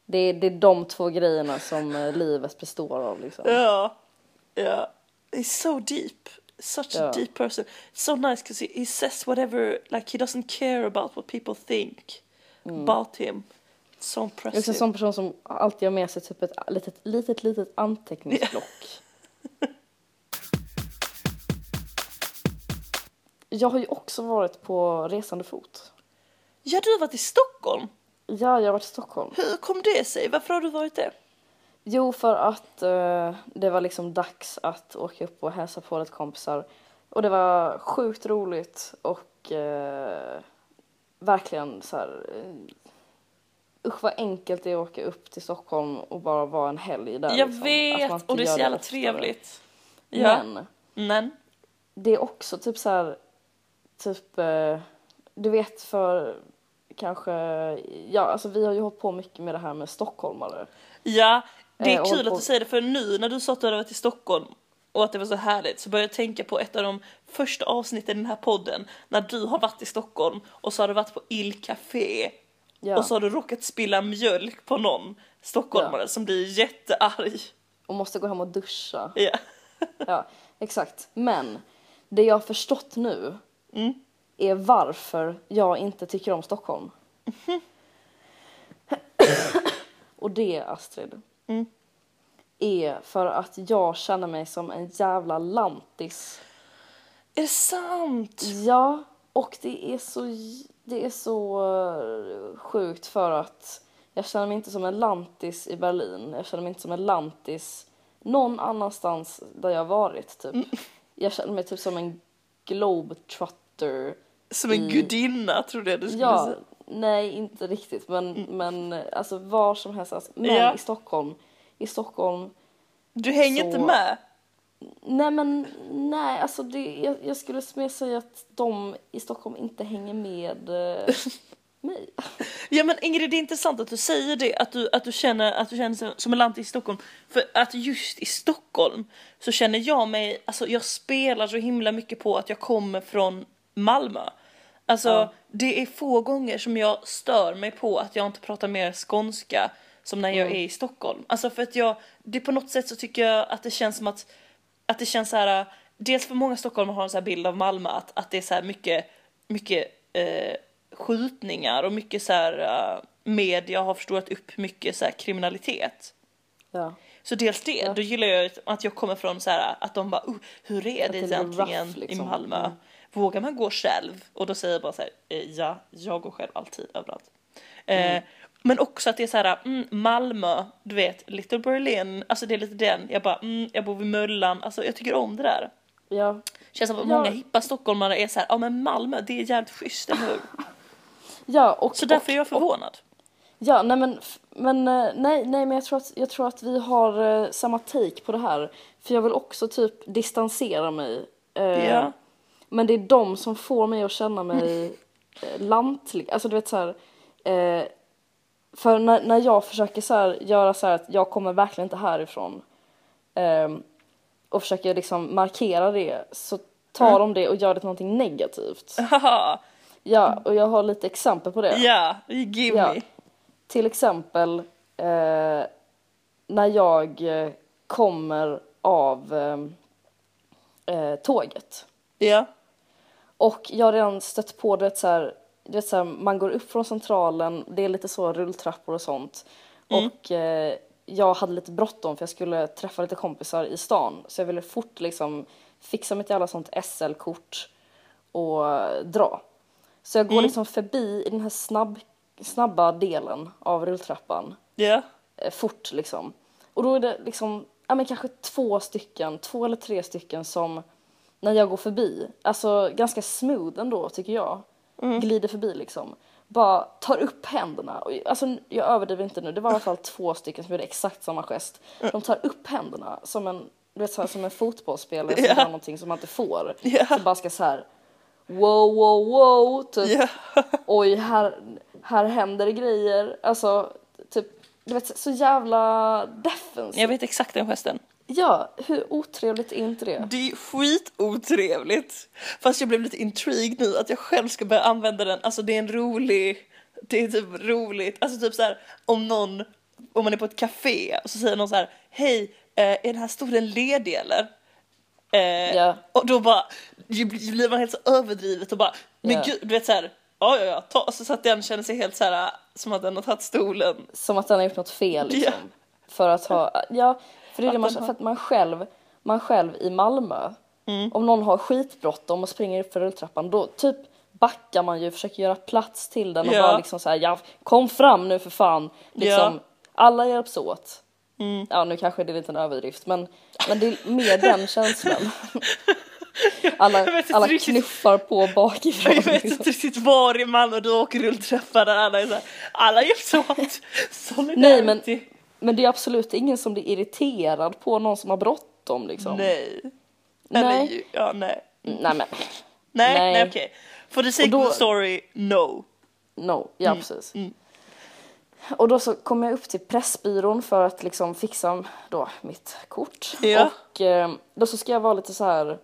Det 0.06 0.18
är, 0.18 0.34
det 0.34 0.46
är 0.46 0.50
de 0.50 0.84
två 0.84 1.08
grejerna 1.08 1.58
som 1.58 1.96
eh, 1.96 2.12
livet 2.16 2.58
består 2.58 3.00
av 3.02 3.20
liksom. 3.20 3.44
Ja, 3.48 3.96
ja. 4.54 4.92
He's 5.32 5.62
so 5.62 5.80
deep. 5.80 6.28
Such 6.58 6.96
a 6.96 6.98
Ja. 6.98 7.12
deep 7.12 7.34
person. 7.34 7.64
So 7.92 8.14
nice 8.16 8.42
because 8.42 8.64
he, 8.64 8.70
he 8.80 8.86
says 8.86 9.26
whatever, 9.26 9.78
like 9.90 10.10
he 10.10 10.18
doesn't 10.18 10.48
care 10.48 10.84
about 10.86 11.16
what 11.16 11.26
people 11.26 11.54
think 11.54 12.22
about 12.64 13.16
him. 13.16 13.42
So 13.98 14.22
impressive. 14.24 14.68
en 14.72 14.74
sån 14.74 14.92
person 14.92 15.12
som 15.12 15.32
alltid 15.42 15.86
har 15.86 15.90
med 15.90 16.10
sig 16.10 16.22
typ 16.22 16.42
ett 16.42 16.52
litet, 16.68 16.94
litet, 17.02 17.42
litet 17.44 17.72
anteckningsblock. 17.74 19.00
Jag 23.48 23.68
har 23.68 23.78
ju 23.78 23.86
också 23.86 24.22
varit 24.22 24.62
på 24.62 25.08
resande 25.08 25.44
fot. 25.44 25.92
Ja, 26.62 26.80
du 26.84 26.90
har 26.90 26.98
varit 27.00 27.14
i 27.14 27.18
Stockholm. 27.18 27.88
Ja, 28.26 28.60
jag 28.60 28.66
har 28.66 28.72
varit 28.72 28.82
i 28.82 28.86
Stockholm. 28.86 29.30
Hur 29.36 29.56
kom 29.56 29.82
det 29.84 30.04
sig? 30.06 30.28
Varför 30.28 30.54
har 30.54 30.60
du 30.60 30.70
varit 30.70 30.94
det? 30.94 31.10
Jo, 31.88 32.12
för 32.12 32.36
att 32.36 32.82
eh, 32.82 33.34
det 33.44 33.70
var 33.70 33.80
liksom 33.80 34.14
dags 34.14 34.58
att 34.62 34.96
åka 34.96 35.24
upp 35.24 35.42
och 35.42 35.52
hälsa 35.52 35.80
på 35.80 35.98
lite 35.98 36.10
kompisar. 36.10 36.64
Och 37.08 37.22
det 37.22 37.28
var 37.28 37.78
sjukt 37.78 38.26
roligt 38.26 38.94
och 39.02 39.52
eh, 39.52 40.40
verkligen 41.18 41.82
så 41.82 41.96
här... 41.96 42.26
Eh, 42.34 42.54
usch 43.88 44.02
vad 44.02 44.12
enkelt 44.16 44.62
det 44.62 44.70
är 44.70 44.82
att 44.82 44.88
åka 44.88 45.04
upp 45.04 45.30
till 45.30 45.42
Stockholm 45.42 45.98
och 46.00 46.20
bara 46.20 46.46
vara 46.46 46.68
en 46.68 46.78
helg 46.78 47.18
där. 47.18 47.36
Jag 47.36 47.48
liksom. 47.48 47.62
Vet, 47.62 48.30
och 48.30 48.36
det 48.36 48.42
är 48.42 48.46
så 48.46 48.58
jävla 48.58 48.78
trevligt. 48.78 49.62
Ja. 50.08 50.42
Men 50.42 50.66
Men. 50.94 51.30
det 51.94 52.14
är 52.14 52.22
också 52.22 52.58
typ 52.58 52.78
så 52.78 52.88
här, 52.90 53.18
typ, 53.98 54.38
eh, 54.38 54.78
du 55.34 55.50
vet 55.50 55.82
för 55.82 56.36
kanske, 56.96 57.32
ja 58.10 58.20
alltså 58.20 58.48
vi 58.48 58.66
har 58.66 58.72
ju 58.72 58.80
hållit 58.80 59.00
på 59.00 59.12
mycket 59.12 59.38
med 59.38 59.54
det 59.54 59.58
här 59.58 59.74
med 59.74 59.88
stockholmare. 59.88 60.66
Ja, 61.02 61.42
det 61.76 61.84
Eh, 61.90 61.94
är 61.96 62.00
och 62.00 62.06
kul 62.08 62.28
att 62.28 62.34
du 62.34 62.40
säger 62.40 62.60
det 62.60 62.66
för 62.66 62.80
nu 62.80 63.18
när 63.18 63.28
du 63.28 63.40
sa 63.40 63.52
att 63.52 63.60
du 63.60 63.66
hade 63.66 63.76
varit 63.76 63.90
i 63.90 63.94
Stockholm 63.94 64.46
och 64.92 65.04
att 65.04 65.12
det 65.12 65.18
var 65.18 65.26
så 65.26 65.34
härligt 65.34 65.80
så 65.80 65.88
började 65.90 66.04
jag 66.04 66.12
tänka 66.16 66.44
på 66.44 66.58
ett 66.60 66.76
av 66.76 66.82
de 66.82 67.00
första 67.26 67.64
avsnitten 67.64 68.16
i 68.16 68.20
den 68.20 68.26
här 68.26 68.36
podden 68.36 68.86
när 69.08 69.20
du 69.20 69.44
har 69.46 69.58
varit 69.58 69.82
i 69.82 69.86
Stockholm 69.86 70.40
och 70.48 70.72
så 70.72 70.82
har 70.82 70.88
du 70.88 70.94
varit 70.94 71.14
på 71.14 71.20
Il 71.28 71.60
Café 71.60 72.30
Ja. 72.80 72.98
och 72.98 73.04
så 73.04 73.14
har 73.14 73.20
du 73.20 73.30
råkat 73.30 73.62
spilla 73.62 74.02
mjölk 74.02 74.64
på 74.64 74.76
någon 74.76 75.14
stockholmare 75.42 76.08
som 76.08 76.24
blir 76.24 76.58
jättearg. 76.58 77.40
Och 77.86 77.94
måste 77.94 78.18
gå 78.18 78.26
hem 78.26 78.40
och 78.40 78.48
duscha. 78.48 79.12
Ja. 79.14 79.30
Ja, 80.06 80.26
exakt. 80.58 81.08
Men 81.14 81.58
det 82.08 82.22
jag 82.22 82.34
har 82.34 82.40
förstått 82.40 82.96
nu 82.96 83.38
Mm. 83.72 83.94
är 84.36 84.54
varför 84.54 85.40
jag 85.48 85.78
inte 85.78 86.06
tycker 86.06 86.32
om 86.32 86.42
Stockholm. 86.42 86.90
och 90.16 90.30
det, 90.30 90.60
Astrid, 90.60 91.22
Mm. 91.46 91.66
är 92.58 93.00
för 93.02 93.26
att 93.26 93.58
jag 93.70 93.96
känner 93.96 94.26
mig 94.26 94.46
som 94.46 94.70
en 94.70 94.86
jävla 94.86 95.38
lantis. 95.38 96.40
Är 97.34 97.42
det 97.42 97.48
sant? 97.48 98.42
Ja, 98.64 99.02
och 99.32 99.58
det 99.62 99.94
är 99.94 99.98
så, 99.98 100.20
det 100.84 101.04
är 101.04 101.10
så 101.10 101.60
eh, 102.52 102.58
sjukt 102.58 103.06
för 103.06 103.30
att 103.30 103.82
jag 104.14 104.26
känner 104.26 104.46
mig 104.46 104.56
inte 104.56 104.70
som 104.70 104.84
en 104.84 104.98
lantis 104.98 105.66
i 105.68 105.76
Berlin. 105.76 106.32
Jag 106.36 106.46
känner 106.46 106.62
mig 106.62 106.68
inte 106.68 106.80
som 106.80 106.92
en 106.92 107.06
lantis 107.06 107.86
någon 108.20 108.60
annanstans 108.60 109.42
där 109.54 109.70
jag 109.70 109.84
varit 109.84 110.38
typ. 110.38 110.66
Jag 111.14 111.32
känner 111.32 111.52
mig 111.52 111.64
typ 111.64 111.78
som 111.80 111.96
en 111.96 112.20
globetrotter. 112.64 114.14
Som 114.50 114.70
en 114.70 114.76
i- 114.82 114.88
gudinna 114.92 115.62
trodde 115.62 115.90
jag 115.90 116.00
du 116.00 116.06
skulle 116.08 116.22
Ja, 116.22 116.44
säga. 116.44 116.56
Nej 116.86 117.30
inte 117.30 117.66
riktigt 117.66 118.08
men, 118.08 118.32
men 118.48 118.92
alltså 119.12 119.38
var 119.38 119.74
som 119.74 119.94
helst. 119.96 120.12
Alltså, 120.12 120.32
men 120.34 120.54
Ja. 120.54 120.74
i 120.74 120.78
Stockholm, 120.78 121.34
i 121.78 121.86
Stockholm 121.86 122.50
Du 123.12 123.32
hänger 123.32 123.60
Så- 123.60 123.66
inte 123.66 123.78
med? 123.78 124.16
Nej 125.02 125.30
men 125.30 125.66
nej, 125.92 126.40
alltså 126.40 126.62
det, 126.62 126.94
jag, 126.96 127.16
jag 127.24 127.36
skulle 127.36 127.62
mer 127.74 127.88
säga 127.88 128.18
att 128.18 128.44
de 128.48 128.96
i 129.12 129.20
Stockholm 129.20 129.56
inte 129.56 129.84
hänger 129.84 130.14
med 130.14 130.68
eh, 130.68 131.14
mig. 131.80 132.08
Ja 132.70 132.84
men 132.84 132.96
Ingrid 133.02 133.30
det 133.30 133.36
är 133.36 133.38
intressant 133.38 133.80
att 133.80 133.88
du 133.90 133.96
säger 133.96 134.36
det, 134.36 134.56
att 134.56 134.72
du, 134.72 134.88
att 134.92 135.04
du 135.04 135.12
känner 135.12 135.52
att 135.52 135.70
du 135.70 135.76
känner 135.76 135.94
som- 135.96 136.12
som 136.16 136.32
en 136.32 136.38
lant 136.38 136.58
i 136.58 136.64
Stockholm. 136.64 136.98
För 137.28 137.42
att 137.54 137.74
just 137.74 138.18
i 138.18 138.24
Stockholm 138.24 139.04
så 139.38 139.52
känner 139.52 139.78
jag 139.78 140.08
mig, 140.08 140.42
alltså 140.44 140.66
jag 140.66 140.84
spelar 140.84 141.46
så 141.46 141.56
himla 141.56 141.92
mycket 141.92 142.18
på 142.18 142.36
att 142.36 142.48
jag 142.48 142.60
kommer 142.60 143.00
från 143.00 143.44
Malmö. 143.74 144.28
Alltså 144.86 145.08
Ja. 145.08 145.32
det 145.48 145.82
är 145.82 145.86
få 145.86 146.20
gånger 146.20 146.58
som 146.58 146.76
jag 146.76 147.08
stör 147.08 147.54
mig 147.54 147.70
på 147.70 147.98
att 147.98 148.16
jag 148.16 148.26
inte 148.26 148.40
pratar 148.40 148.68
mer 148.68 148.92
skånska 148.92 149.70
som 150.02 150.20
när 150.20 150.30
jag 150.30 150.50
är 150.50 150.54
i 150.54 150.68
Stockholm. 150.68 151.24
Alltså 151.26 151.50
för 151.50 151.62
att 151.62 151.76
jag, 151.76 151.96
det 152.18 152.40
på 152.40 152.52
något 152.52 152.70
sätt 152.70 152.88
så 152.88 152.96
tycker 152.96 153.26
jag 153.26 153.46
att 153.48 153.62
det 153.62 153.70
känns 153.70 153.96
som 153.96 154.06
att, 154.06 154.26
att 154.86 154.98
det 154.98 155.06
känns 155.06 155.30
så 155.30 155.36
här. 155.36 155.66
dels 155.96 156.26
för 156.26 156.34
många 156.34 156.56
stockholmare 156.56 156.94
har 156.94 157.02
en 157.02 157.10
så 157.10 157.16
här 157.16 157.22
bild 157.22 157.46
av 157.46 157.56
Malmö 157.56 157.88
att, 157.88 158.12
att 158.18 158.30
det 158.30 158.38
är 158.38 158.42
så 158.42 158.54
här 158.54 158.62
mycket, 158.62 159.10
mycket 159.48 159.86
eh, 160.12 160.56
skjutningar 160.92 161.82
och 161.82 161.92
mycket 161.92 162.22
så 162.22 162.32
här 162.32 162.60
uh, 162.60 163.04
media 163.24 163.82
har 163.82 163.94
förstorat 163.94 164.28
upp 164.28 164.56
mycket 164.56 164.96
så 164.96 165.04
här 165.04 165.12
kriminalitet. 165.12 166.14
Ja. 166.70 166.94
Så 167.22 167.34
dels 167.34 167.60
det, 167.60 167.72
Ja. 167.72 167.92
då 167.92 168.02
gillar 168.02 168.26
jag 168.26 168.50
att 168.64 168.84
jag 168.84 168.94
kommer 168.94 169.14
från 169.14 169.40
så 169.40 169.50
här 169.50 169.76
att 169.80 169.94
de 169.94 170.10
bara 170.10 170.22
uh, 170.28 170.34
hur 170.62 170.86
är 170.86 171.08
det 171.08 171.20
det 171.20 171.26
egentligen 171.26 171.52
rough, 171.52 171.98
liksom. 171.98 172.26
i 172.26 172.28
Malmö? 172.28 172.58
Mm. 172.58 172.72
Vågar 173.16 173.40
man 173.40 173.56
gå 173.56 173.70
själv? 173.70 174.24
Och 174.32 174.46
då 174.46 174.54
säger 174.54 174.74
jag 174.74 174.82
bara 174.82 174.92
så 174.92 175.02
här, 175.02 175.10
eh, 175.28 175.50
ja, 175.50 175.78
jag 175.90 176.22
går 176.22 176.30
själv 176.30 176.50
alltid 176.54 176.86
överallt. 176.94 177.24
Eh, 177.86 178.22
men 178.62 178.78
också 178.78 179.10
att 179.10 179.16
det 179.16 179.22
är 179.22 179.26
så 179.26 179.36
här, 179.36 179.58
mm, 179.64 179.88
Malmö, 179.90 180.64
du 180.82 180.94
vet, 180.94 181.30
Little 181.30 181.58
Berlin, 181.58 182.24
alltså 182.28 182.46
det 182.46 182.54
är 182.54 182.58
lite 182.58 182.74
den, 182.74 183.06
jag 183.10 183.22
bara, 183.22 183.36
mm, 183.36 183.70
jag 183.72 183.84
bor 183.84 183.94
vid 183.94 184.06
Möllan, 184.06 184.62
alltså 184.62 184.84
jag 184.84 184.96
tycker 184.96 185.14
om 185.14 185.36
det 185.36 185.42
där. 185.42 185.70
Ja. 186.08 186.40
Känns 186.72 186.88
som 186.90 186.98
att 187.00 187.08
Ja. 187.08 187.18
många 187.18 187.30
hippa 187.30 187.60
stockholmare 187.60 188.16
är 188.18 188.28
så 188.28 188.38
här, 188.38 188.46
ja 188.48 188.58
men 188.58 188.82
Malmö, 188.82 189.20
det 189.20 189.40
är 189.40 189.50
jävligt 189.50 189.70
schysst, 189.72 190.10
eller 190.10 190.20
hur? 190.26 190.40
Ja, 191.46 191.72
och, 191.72 191.96
Så 191.96 192.06
därför 192.06 192.26
och, 192.26 192.32
är 192.32 192.36
jag 192.36 192.46
förvånad. 192.48 192.98
Ja, 193.58 193.82
nej 193.82 193.96
men, 193.96 194.18
men 194.50 194.88
eh, 194.88 195.08
nej, 195.14 195.46
nej 195.46 195.66
men 195.66 195.72
jag 195.72 195.84
tror, 195.84 195.96
att, 195.96 196.12
jag 196.16 196.30
tror 196.30 196.48
att 196.48 196.62
vi 196.62 196.78
har 196.78 197.42
eh, 197.44 197.50
samma 197.50 197.78
take 197.78 198.20
på 198.24 198.32
det 198.32 198.38
här. 198.38 198.72
För 199.00 199.14
jag 199.14 199.22
vill 199.22 199.32
också 199.32 199.68
typ 199.68 199.94
distansera 200.06 200.90
mig. 200.90 201.26
eh, 201.54 201.64
Ja. 201.88 202.12
Men 202.68 202.86
det 202.86 202.94
är 202.94 202.98
de 202.98 203.36
som 203.36 203.56
får 203.56 203.86
mig 203.86 204.02
att 204.02 204.10
känna 204.12 204.42
mig 204.42 204.86
eh, 205.42 205.60
lantlig. 205.60 206.30
Alltså 206.30 206.48
du 206.48 206.56
vet 206.56 206.68
så 206.68 206.76
här. 206.76 206.88
Eh, 207.44 207.84
för 208.76 208.98
när, 208.98 209.22
när 209.22 209.40
jag 209.42 209.64
försöker 209.64 210.00
så 210.02 210.14
här, 210.14 210.38
göra 210.42 210.74
så 210.74 210.86
här 210.86 210.94
att 210.94 211.04
jag 211.08 211.30
kommer 211.30 211.52
verkligen 211.52 211.86
inte 211.86 211.96
härifrån. 211.96 212.62
ehm, 213.34 213.82
och 214.48 214.62
försöker 214.62 214.94
liksom 214.94 215.34
markera 215.34 215.90
det. 215.92 216.24
Så 216.32 216.58
tar 216.92 217.18
de 217.18 217.34
det 217.34 217.48
och 217.48 217.56
gör 217.56 217.74
det 217.74 217.80
till 217.80 217.86
någonting 217.86 218.16
negativt. 218.18 218.96
Ja, 220.08 220.40
och 220.44 220.54
jag 220.54 220.66
har 220.66 220.82
lite 220.82 221.06
exempel 221.06 221.52
på 221.52 221.60
det. 221.62 221.76
ja, 221.76 222.16
give 222.28 222.76
Ja. 222.78 222.92
me. 222.94 223.00
Till 223.66 223.86
exempel 223.86 224.58
eh, 224.96 225.62
när 226.46 226.66
jag 226.66 227.20
eh, 227.22 227.50
kommer 227.86 228.60
av 228.82 229.34
eh, 229.34 230.94
eh, 230.96 231.16
tåget. 231.16 231.86
Ja. 232.18 232.44
Och 233.36 233.60
jag 233.70 233.86
har 233.86 233.92
redan 233.92 234.20
stött 234.20 234.56
på 234.56 234.76
det 234.76 234.98
så 234.98 235.08
här, 235.08 235.34
du 235.64 235.72
vet 235.72 235.86
så 235.86 235.96
här, 235.96 236.04
man 236.04 236.38
går 236.38 236.50
upp 236.50 236.70
från 236.70 236.84
centralen, 236.84 237.64
det 237.68 237.82
är 237.84 237.88
lite 237.88 238.08
så 238.08 238.32
rulltrappor 238.32 238.94
och 238.94 239.00
sånt. 239.02 239.46
Och 239.90 240.30
eh, 240.30 240.74
jag 241.06 241.34
hade 241.34 241.52
lite 241.52 241.70
bråttom 241.72 242.16
för 242.16 242.22
jag 242.22 242.28
skulle 242.28 242.66
träffa 242.66 243.02
lite 243.02 243.14
kompisar 243.14 243.64
i 243.64 243.76
stan. 243.76 244.24
Så 244.28 244.40
jag 244.40 244.46
ville 244.46 244.62
fort 244.62 245.00
liksom 245.00 245.46
fixa 245.80 246.14
mitt 246.14 246.30
jävla 246.30 246.46
sånt 246.46 246.68
SL-kort 246.84 247.68
och 248.32 248.64
dra. 249.04 249.42
Så 250.02 250.18
jag 250.18 250.28
går 250.28 250.42
liksom 250.42 250.66
förbi 250.66 251.22
i 251.26 251.30
den 251.30 251.40
här 251.40 251.48
snabb, 251.48 251.98
snabba 252.40 252.92
delen 252.92 253.50
av 253.58 253.86
rulltrappan 253.86 254.54
Ja. 254.74 255.02
eh, 255.36 255.50
fort 255.50 255.92
liksom. 255.92 256.32
Och 256.74 256.82
då 256.82 256.94
är 256.94 257.00
det 257.00 257.20
liksom, 257.24 257.64
ja 257.86 257.94
men 257.94 258.06
kanske 258.06 258.28
två 258.28 258.80
stycken, 258.80 259.38
två 259.38 259.64
eller 259.64 259.76
tre 259.76 260.02
stycken 260.02 260.44
som 260.44 260.82
när 261.40 261.52
jag 261.52 261.68
går 261.68 261.76
förbi, 261.76 262.28
alltså 262.42 262.90
ganska 262.94 263.22
smooth 263.22 263.80
ändå 263.80 264.08
tycker 264.08 264.32
jag, 264.32 264.62
glider 265.20 265.48
förbi 265.48 265.74
liksom. 265.74 266.16
Bara 266.48 266.80
tar 266.80 267.16
upp 267.16 267.46
händerna. 267.46 267.98
Och, 267.98 268.12
alltså 268.26 268.56
jag 268.68 268.86
överdriver 268.86 269.24
inte 269.24 269.40
nu, 269.40 269.52
det 269.52 269.60
var 269.60 269.70
i 269.70 269.72
alla 269.72 269.80
fall 269.80 269.96
två 269.96 270.34
stycken 270.34 270.64
som 270.64 270.72
gjorde 270.72 270.84
exakt 270.84 271.22
samma 271.22 271.42
gest. 271.42 271.80
De 272.12 272.20
tar 272.22 272.38
upp 272.42 272.66
händerna 272.66 273.20
som 273.22 273.46
en, 273.46 273.70
du 273.94 274.00
vet 274.00 274.12
så 274.12 274.22
här, 274.22 274.28
som 274.28 274.44
en 274.44 274.50
fotbollsspelare 274.50 275.36
som 275.36 275.44
gör 275.44 275.64
någonting 275.64 275.98
som 275.98 276.08
man 276.08 276.18
inte 276.18 276.26
får. 276.26 276.74
Ja. 276.80 277.06
Så 277.06 277.18
bara 277.18 277.34
ska 277.34 277.50
så 277.50 277.64
här 277.64 277.86
wow, 278.46 278.94
wow, 278.94 279.26
wow, 279.26 279.82
typ 279.82 280.20
Ja. 280.20 280.28
oj, 280.86 281.14
här, 281.14 281.58
här 282.02 282.24
händer 282.24 282.66
det 282.66 282.72
grejer. 282.72 283.36
Alltså, 283.42 283.92
typ, 284.30 284.46
du 284.84 284.94
vet, 284.94 285.18
så 285.18 285.30
jävla 285.30 286.26
defensivt. 286.26 287.00
Jag 287.00 287.08
vet 287.08 287.22
exakt 287.22 287.54
den 287.54 287.66
gesten. 287.66 287.98
Ja, 288.26 288.74
hur 288.86 289.12
otrevligt 289.12 289.72
är 289.72 289.76
inte 289.76 290.04
det? 290.04 290.28
Det 290.30 290.50
är 290.50 290.56
skitotrevligt. 290.56 292.28
Fast 292.60 292.80
jag 292.80 292.88
blev 292.88 293.00
lite 293.00 293.16
intrigued 293.16 293.80
nu 293.80 293.96
att 293.98 294.10
jag 294.10 294.18
själv 294.18 294.48
ska 294.48 294.64
börja 294.64 294.82
använda 294.82 295.24
den. 295.24 295.38
Alltså 295.42 295.62
det 295.62 295.74
är 295.74 295.78
en 295.78 295.88
rolig, 295.92 296.58
det 297.02 297.24
är 297.24 297.28
typ 297.28 297.44
roligt. 297.60 298.16
Alltså 298.20 298.40
typ 298.40 298.54
så 298.54 298.62
här 298.62 298.78
om 299.04 299.28
någon, 299.28 299.60
om 300.12 300.24
man 300.24 300.32
är 300.32 300.36
på 300.36 300.44
ett 300.44 300.56
café 300.56 301.18
och 301.24 301.30
så 301.30 301.38
säger 301.38 301.56
någon 301.56 301.68
så 301.68 301.74
här, 301.74 301.90
hej, 302.10 302.54
eh, 302.74 302.84
är 302.84 302.98
den 303.02 303.16
här 303.16 303.28
stolen 303.28 303.70
ledig 303.70 304.14
eller? 304.14 304.46
Eh, 305.32 305.76
Ja. 305.76 305.96
Och 306.12 306.26
då 306.26 306.40
bara, 306.40 306.64
blir 307.06 307.68
man 307.70 307.78
helt 307.78 307.90
så 307.90 307.98
överdrivet 308.04 308.72
och 308.72 308.78
bara, 308.78 308.94
men 309.20 309.32
Ja. 309.32 309.42
gud, 309.46 309.58
du 309.62 309.68
vet 309.68 309.86
så 309.86 309.92
här, 309.92 310.12
ja 310.38 310.58
ja 310.58 310.64
ja, 310.64 310.80
ta, 310.80 311.12
så 311.12 311.32
att 311.32 311.42
den 311.42 311.62
känner 311.62 311.82
sig 311.82 311.96
helt 311.96 312.16
så 312.16 312.24
här 312.24 312.50
som 312.74 312.92
att 312.92 313.02
den 313.02 313.16
har 313.16 313.22
tagit 313.22 313.42
stolen. 313.42 313.96
Som 314.12 314.38
att 314.38 314.48
den 314.48 314.56
har 314.58 314.64
gjort 314.64 314.76
något 314.76 314.90
fel 314.90 315.28
liksom. 315.28 315.52
Ja. 315.62 315.68
För 316.08 316.28
att 316.28 316.46
ha, 316.46 316.84
ja, 316.90 317.20
för 317.56 317.62
det 317.62 317.68
är 317.68 317.72
det 317.72 317.78
man, 317.78 317.90
för 317.90 318.10
att 318.10 318.20
man 318.20 318.36
själv, 318.36 318.86
man 319.22 319.40
själv 319.40 319.76
i 319.80 319.90
Malmö, 319.90 320.50
Mm. 320.88 321.10
om 321.14 321.26
någon 321.26 321.42
har 321.42 321.58
skitbråttom 321.58 322.42
och 322.42 322.48
springer 322.48 322.80
upp 322.80 322.92
för 322.92 323.00
rulltrappan, 323.00 323.50
då 323.50 323.66
typ 323.66 323.96
backar 324.32 324.82
man 324.82 325.02
ju, 325.02 325.10
försöker 325.10 325.42
göra 325.42 325.54
plats 325.54 326.08
till 326.08 326.34
den 326.34 326.48
och 326.48 326.54
Ja. 326.54 326.62
bara 326.62 326.76
liksom 326.76 326.98
så 326.98 327.08
här, 327.08 327.16
ja, 327.16 327.38
kom 327.62 327.88
fram 327.88 328.28
nu 328.28 328.38
för 328.38 328.50
fan. 328.50 328.90
Liksom, 329.12 329.38
Ja. 329.40 329.46
Mm. 329.46 329.60
alla 329.94 330.26
hjälps 330.26 330.56
åt. 330.56 331.02
Ja, 331.70 331.84
nu 331.84 331.96
kanske 331.96 332.24
det 332.24 332.32
är 332.32 332.34
lite 332.34 332.52
en 332.52 332.56
överdrift, 332.56 333.06
men, 333.06 333.26
men 333.68 333.78
det 333.78 333.86
är 333.86 334.10
mer 334.10 334.38
den 334.38 334.66
känslan. 334.66 335.30
Alla, 336.78 336.98
alla 337.32 337.46
riktigt. 337.46 337.74
knuffar 337.74 338.18
på 338.18 338.48
bakifrån. 338.54 339.14
Jag 339.14 339.22
vet 339.22 339.32
liksom. 339.42 339.50
inte 339.58 339.70
riktigt 339.70 339.96
var 339.96 340.40
i 340.40 340.44
Malmö 340.44 340.80
du 340.80 340.90
åker 340.92 341.18
rulltrappar 341.20 341.84
där 341.84 341.96
alla 341.96 342.20
är 342.20 342.26
såhär, 342.26 342.42
alla 342.72 343.02
hjälps 343.02 343.34
åt. 343.34 343.80
Solidarity. 344.10 344.60
Nej, 344.60 344.82
men- 344.82 345.20
Men 345.66 345.76
det 345.76 345.84
är 345.84 345.88
absolut 345.88 346.34
ingen 346.34 346.58
som 346.58 346.74
blir 346.74 346.88
irriterad 346.88 347.80
på 347.80 347.98
någon 347.98 348.16
som 348.16 348.30
har 348.30 348.36
bråttom 348.36 349.06
liksom. 349.06 349.36
Nej. 349.36 349.80
Nej. 350.48 350.62
Eller 350.62 350.82
ju, 350.92 351.02
ja 351.12 351.32
nej. 351.34 351.60
Nej 351.82 351.98
men, 352.02 352.16
Nej, 352.92 353.14
nej, 353.14 353.32
Nej. 353.32 353.48
okej. 353.48 353.72
For 354.08 354.22
the 354.22 354.32
sake 354.32 354.48
då- 354.48 354.58
of 354.58 354.68
the 354.68 354.74
story, 354.74 355.20
no. 355.32 355.84
no, 356.34 356.68
ja 356.76 356.90
Mm, 356.90 356.98
precis. 357.02 357.32
Och 358.76 358.88
då 358.88 358.98
så 358.98 359.14
kom 359.14 359.42
jag 359.42 359.52
upp 359.52 359.62
till 359.68 359.80
Pressbyrån 359.80 360.62
för 360.62 360.82
att 360.82 361.02
liksom 361.02 361.34
fixa 361.34 361.84
då 362.08 362.28
mitt 362.40 362.76
kort. 362.88 363.36
Ja. 363.42 363.70
Och 363.94 364.00
eh, 364.00 364.30
då 364.54 364.66
så 364.66 364.76
ska 364.76 364.92
jag 364.92 365.00
vara 365.00 365.14
lite 365.14 365.34
så 365.34 365.44
här 365.44 365.78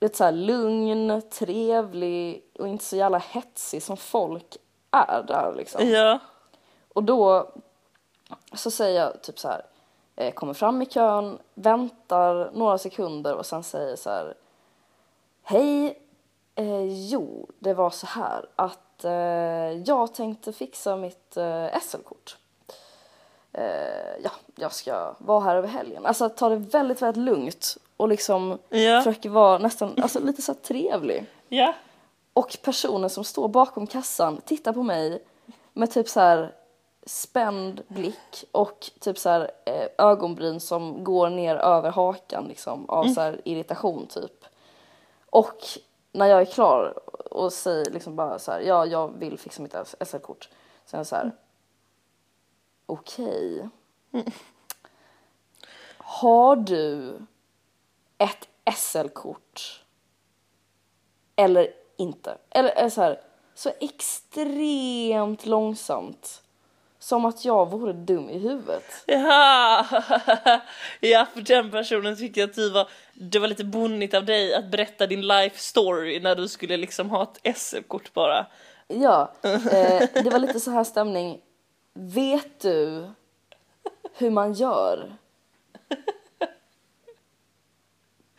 lite 0.00 0.16
så 0.16 0.24
här 0.24 0.32
lugn, 0.32 1.22
trevlig 1.30 2.42
och 2.58 2.68
inte 2.68 2.84
så 2.84 2.96
jävla 2.96 3.18
hetsig 3.18 3.82
som 3.82 3.96
folk 3.96 4.56
är 4.90 5.22
där 5.22 5.54
liksom. 5.56 5.88
Ja. 5.88 6.18
Och 6.92 7.02
då 7.02 7.52
så 8.54 8.70
säger 8.70 9.00
jag 9.00 9.22
typ 9.22 9.38
så 9.38 9.48
här, 9.48 9.62
eh, 10.16 10.32
kommer 10.32 10.54
fram 10.54 10.82
i 10.82 10.86
kön, 10.86 11.38
väntar 11.54 12.50
några 12.54 12.78
sekunder 12.78 13.34
och 13.34 13.46
sen 13.46 13.62
säger 13.62 13.96
så 13.96 14.10
här, 14.10 14.34
hej, 15.42 15.98
eh, 16.54 16.84
jo, 16.84 17.46
det 17.58 17.74
var 17.74 17.90
så 17.90 18.06
här 18.06 18.46
att 18.56 19.04
eh, 19.04 19.12
jag 19.84 20.14
tänkte 20.14 20.52
fixa 20.52 20.96
mitt 20.96 21.36
eh, 21.36 21.78
SL-kort. 21.82 22.36
Eh, 23.52 24.16
ja, 24.24 24.30
jag 24.54 24.72
ska 24.72 25.14
vara 25.18 25.40
här 25.40 25.56
över 25.56 25.68
helgen. 25.68 26.06
Alltså 26.06 26.28
ta 26.28 26.48
det 26.48 26.56
väldigt, 26.56 27.02
väldigt 27.02 27.22
lugnt 27.24 27.76
och 27.96 28.08
liksom 28.08 28.58
Ja. 28.68 29.00
försöker 29.00 29.28
vara 29.30 29.58
nästan, 29.58 29.94
alltså 30.02 30.20
lite 30.20 30.42
så 30.42 30.52
här 30.52 30.58
trevlig. 30.60 31.26
Ja. 31.48 31.74
Och 32.32 32.56
personen 32.62 33.10
som 33.10 33.24
står 33.24 33.48
bakom 33.48 33.86
kassan 33.86 34.40
tittar 34.44 34.72
på 34.72 34.82
mig 34.82 35.22
med 35.72 35.90
typ 35.90 36.08
så 36.08 36.20
här 36.20 36.52
spänd 37.06 37.82
blick 37.88 38.44
och 38.52 38.90
typ 39.00 39.18
så 39.18 39.28
här 39.28 39.50
eh, 39.64 39.88
ögonbryn 39.98 40.60
som 40.60 41.04
går 41.04 41.30
ner 41.30 41.56
över 41.56 41.90
hakan 41.90 42.48
liksom 42.48 42.90
av 42.90 43.04
så 43.04 43.20
här 43.20 43.40
irritation 43.44 44.06
typ. 44.06 44.44
Och 45.30 45.58
när 46.12 46.26
jag 46.26 46.40
är 46.40 46.44
klar 46.44 46.98
och 47.30 47.52
säger 47.52 47.90
liksom 47.90 48.16
bara 48.16 48.38
så 48.38 48.52
här, 48.52 48.60
ja 48.60 48.86
jag 48.86 49.18
vill 49.18 49.38
fixa 49.38 49.62
mitt 49.62 49.74
SL-kort. 50.00 50.48
Så 50.84 50.96
är 50.96 50.98
jag 50.98 51.06
så 51.06 51.16
här, 51.16 51.32
okej. 52.86 53.68
Har 55.98 56.56
du 56.56 57.18
ett 58.18 58.48
SL-kort? 58.76 59.84
Eller 61.36 61.72
inte? 61.96 62.38
Eller, 62.50 62.70
eller 62.70 62.90
så 62.90 63.00
här, 63.02 63.20
så 63.54 63.72
extremt 63.80 65.46
långsamt. 65.46 66.42
Som 67.06 67.24
att 67.24 67.44
jag 67.44 67.70
vore 67.70 67.92
dum 67.92 68.30
i 68.30 68.38
huvudet. 68.38 68.84
Ja, 69.06 69.86
ja 71.00 71.26
för 71.34 71.40
den 71.40 71.70
personen 71.70 72.16
jag 72.40 72.50
att 72.50 72.56
du 72.56 72.70
var, 72.70 72.88
det 73.14 73.38
var 73.38 73.48
lite 73.48 73.64
bonnigt 73.64 74.14
av 74.14 74.24
dig 74.24 74.54
att 74.54 74.70
berätta 74.70 75.06
din 75.06 75.26
life 75.26 75.58
story 75.58 76.20
när 76.20 76.36
du 76.36 76.48
skulle 76.48 76.76
liksom 76.76 77.10
ha 77.10 77.32
ett 77.42 77.58
SL-kort 77.58 78.12
bara. 78.12 78.46
Ja, 78.86 79.32
eh, 79.42 80.02
det 80.14 80.30
var 80.32 80.38
lite 80.38 80.60
så 80.60 80.70
här 80.70 80.84
stämning. 80.84 81.40
Vet 81.94 82.60
du 82.60 83.10
hur 84.14 84.30
man 84.30 84.52
gör? 84.52 85.12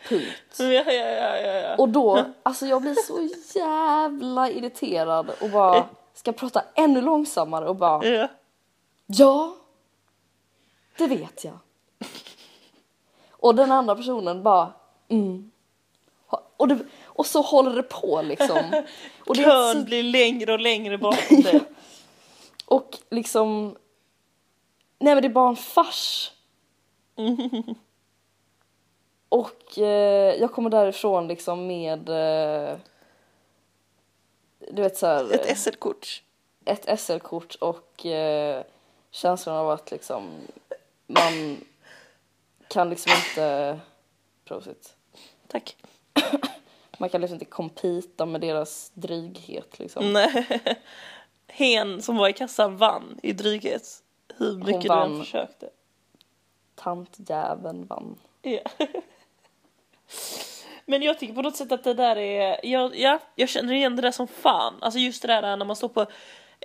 Punkt. 0.10 0.56
Ja, 0.60 0.66
ja, 0.66 0.92
ja, 0.92 1.38
ja, 1.38 1.54
ja. 1.54 1.76
Och 1.78 1.90
då, 1.90 2.26
alltså 2.44 2.66
jag 2.66 2.82
blir 2.82 2.96
så 2.96 3.30
jävla 3.60 4.50
irriterad 4.50 5.30
och 5.42 5.50
bara 5.50 5.86
ska 6.14 6.32
prata 6.32 6.64
ännu 6.76 7.02
långsammare 7.02 7.70
och 7.70 7.76
bara 7.76 8.06
ja. 8.06 8.28
Ja, 9.08 9.56
det 10.98 11.08
vet 11.08 11.44
jag. 11.44 11.58
Och 13.32 13.56
den 13.56 13.72
andra 13.72 13.96
personen 13.96 14.44
bara 14.44 14.74
mm. 15.08 15.52
Och, 16.58 16.68
det, 16.68 16.80
och 17.04 17.26
så 17.26 17.42
håller 17.42 17.76
det 17.76 17.84
på 17.84 18.22
liksom. 18.22 18.84
Och 19.20 19.36
det 19.36 19.44
Kön 19.44 19.74
så 19.74 19.86
blir 19.86 20.04
längre 20.04 20.54
och 20.54 20.60
längre 20.60 20.98
bakom 20.98 21.42
dig. 21.42 21.62
Och 22.66 22.98
liksom... 23.10 23.78
Nej 25.00 25.14
men 25.16 25.22
det 25.22 25.28
är 25.28 25.34
bara 25.34 25.50
en 25.50 25.56
fars. 25.56 26.32
Och 29.30 29.78
eh, 29.78 30.36
jag 30.36 30.52
kommer 30.52 30.70
därifrån 30.70 31.28
liksom 31.28 31.68
med... 31.68 32.10
Eh, 32.10 32.78
du 34.72 34.82
vet 34.82 34.98
såhär... 34.98 35.34
Ett 35.34 35.60
SL-kort. 35.60 36.24
Ett 36.66 37.00
SL-kort 37.00 37.56
och 37.56 38.06
eh, 38.06 38.64
känslan 39.12 39.56
av 39.56 39.70
att 39.70 39.92
liksom 39.92 40.30
man 41.08 41.64
kan 42.68 42.90
liksom 42.90 43.12
inte... 43.12 43.80
Prosit. 44.46 44.96
Tack. 45.48 45.76
Man 47.00 47.10
kan 47.10 47.22
liksom 47.22 47.36
inte 47.36 47.46
competa 47.46 48.26
med 48.26 48.42
deras 48.42 48.92
dryghet 48.94 49.80
liksom. 49.80 50.14
Nej. 50.14 50.48
Hen 51.48 52.02
som 52.02 52.18
var 52.18 52.30
i 52.30 52.34
kassan 52.34 52.78
vann 52.78 53.20
i 53.24 53.34
dryghet. 53.34 54.04
Hur 54.36 54.58
mycket 54.58 54.82
du 54.82 54.94
än 54.94 55.20
försökte. 55.20 55.70
Tantjäveln 56.76 57.86
vann. 57.86 58.16
Ja. 58.42 58.62
Men 60.86 61.02
jag 61.02 61.20
tycker 61.20 61.34
på 61.34 61.42
något 61.42 61.56
sätt 61.56 61.72
att 61.72 61.84
det 61.84 61.94
där 61.94 62.16
är, 62.16 62.66
ja, 62.66 62.92
ja 62.94 63.20
jag 63.36 63.50
känner 63.50 63.74
igen 63.74 63.96
det 63.96 64.02
där 64.02 64.12
som 64.12 64.28
fan. 64.28 64.74
Alltså 64.82 65.00
just 65.00 65.22
det 65.22 65.28
där 65.28 65.58
när 65.58 65.66
man 65.66 65.76
står 65.76 65.90
på, 65.90 66.06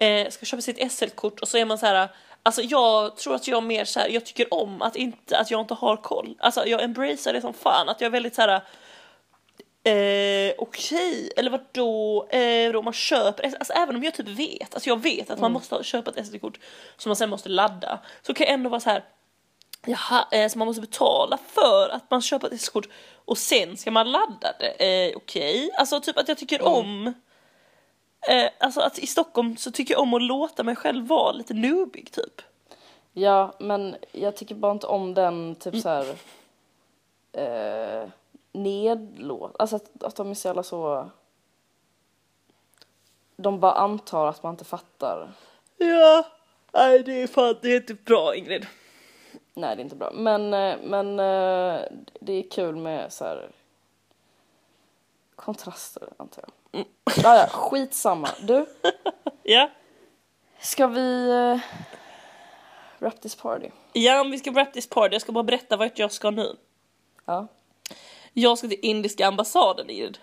eh, 0.03 0.31
ska 0.31 0.47
köpa 0.47 0.61
sitt 0.62 0.93
SL-kort 0.93 1.41
och 1.41 1.49
så 1.49 1.59
är 1.59 1.65
man 1.65 1.79
så 1.79 1.87
här. 1.87 2.09
Alltså 2.43 2.62
jag 2.62 3.17
tror 3.17 3.35
att 3.35 3.49
jag 3.49 3.62
mer 3.62 3.85
så 3.85 4.01
här, 4.01 4.09
jag 4.09 4.27
tycker 4.27 4.55
om 4.55 4.83
att 4.83 4.97
inte, 4.97 5.38
att 5.38 5.51
jag 5.51 5.61
inte 5.61 5.75
har 5.75 5.97
koll. 5.97 6.35
Alltså 6.38 6.67
jag 6.67 6.83
embracear 6.83 7.33
det 7.33 7.41
som 7.41 7.55
fan, 7.55 7.88
att 7.88 8.01
jag 8.01 8.07
är 8.07 8.11
väldigt 8.11 8.35
så 8.35 8.43
här. 8.43 8.62
Eh, 9.85 10.55
Okej, 10.59 11.31
eller 11.37 11.51
vadå? 11.51 12.27
Eh, 12.31 12.73
då 12.73 12.83
man 12.83 12.93
köper, 12.93 13.45
alltså 13.45 13.73
även 13.73 13.97
om 13.97 14.03
jag 14.05 14.15
typ 14.15 14.29
vet, 14.29 14.75
alltså 14.75 14.88
jag 14.91 15.03
vet 15.03 15.31
att 15.31 15.38
man 15.41 15.53
måste 15.53 15.75
ha- 15.75 15.83
köpa 15.83 16.11
ett 16.11 16.27
SD-kort 16.27 16.59
som 16.97 17.11
man 17.11 17.17
sen 17.17 17.31
måste 17.31 17.49
ladda, 17.49 17.99
så 18.23 18.35
kan 18.35 18.47
jag 18.47 18.55
ändå 18.55 18.71
vara 18.71 18.81
så 18.81 18.91
här. 18.91 19.05
Jaha, 19.87 20.27
eh, 20.33 20.49
så 20.49 20.59
man 20.59 20.67
måste 20.67 20.81
betala 20.81 21.38
för 21.47 21.88
att 21.88 22.11
man 22.11 22.23
köper 22.23 22.47
ett 22.47 22.61
SD-kort 22.61 22.88
och 23.25 23.38
sen 23.38 23.77
ska 23.77 23.91
man 23.91 24.11
ladda 24.12 24.53
det? 24.59 25.07
Eh, 25.11 25.17
Okej, 25.17 25.71
alltså 25.79 26.01
typ 26.01 26.19
att 26.19 26.29
jag 26.29 26.38
tycker 26.38 26.62
om 26.62 27.15
eh, 28.29 28.51
Alltså 28.61 28.81
att 28.81 28.99
i 28.99 29.07
Stockholm 29.07 29.57
så 29.57 29.71
tycker 29.71 29.95
jag 29.95 30.03
om 30.03 30.15
att 30.15 30.23
låta 30.23 30.63
mig 30.63 30.77
själv 30.77 31.07
vara 31.07 31.33
lite 31.33 31.55
noobig 31.55 32.13
typ. 32.13 32.43
Ja, 33.13 33.53
men 33.59 33.97
jag 34.13 34.37
tycker 34.37 34.55
bara 34.55 34.73
inte 34.73 34.87
om 34.87 35.15
den 35.15 35.55
typ 35.55 35.83
så 35.83 35.89
här 35.89 36.17
eh, 37.33 38.09
nedlåt, 38.53 39.57
alltså 39.59 39.77
att, 39.77 40.03
att 40.03 40.17
de 40.17 40.31
är 40.31 40.35
så 40.35 40.49
jävla 40.49 40.63
så 40.63 41.11
de 43.37 43.61
bara 43.61 43.73
antar 43.73 44.27
att 44.27 44.43
man 44.43 44.53
inte 44.55 44.65
fattar. 44.65 45.33
Ja, 45.77 46.27
nej 46.73 47.03
det 47.03 47.23
är 47.23 47.27
fan, 47.27 47.55
det 47.63 47.69
är 47.69 47.77
inte 47.77 47.95
bra 47.95 48.37
Ingrid. 48.37 48.67
Nej, 49.55 49.77
det 49.77 49.81
är 49.81 49.85
inte 49.85 49.97
bra. 49.97 50.11
Men, 50.15 50.55
eh, 50.55 50.77
men 50.83 51.21
eh, 51.21 51.81
det 52.21 52.33
är 52.33 52.51
kul 52.51 52.77
med 52.77 53.13
så 53.13 53.25
här 53.25 53.51
kontraster, 55.37 56.09
antar 56.17 56.43
jag. 56.47 56.62
Mm. 56.73 56.87
Ja, 57.23 57.37
ja, 57.37 57.47
skitsamma. 57.47 58.29
Du, 58.41 58.67
Ja. 59.43 59.71
ska 60.61 60.87
vi 60.87 61.31
uh, 61.31 61.61
wrap 62.99 63.21
this 63.21 63.35
party? 63.37 63.71
Ja, 63.93 64.21
om 64.21 64.31
vi 64.31 64.39
ska 64.39 64.51
wrap 64.51 64.73
this 64.73 64.89
party, 64.89 65.15
jag 65.15 65.23
ska 65.23 65.33
bara 65.33 65.45
berätta 65.45 65.77
vart 65.77 65.99
jag 65.99 66.13
ska 66.13 66.31
nu. 66.31 66.57
Ja. 67.25 67.47
Jag 68.33 68.59
ska 68.59 68.69
till 68.69 68.79
indiska 68.83 69.27
ambassaden 69.27 69.91
Ingrid. 69.91 70.19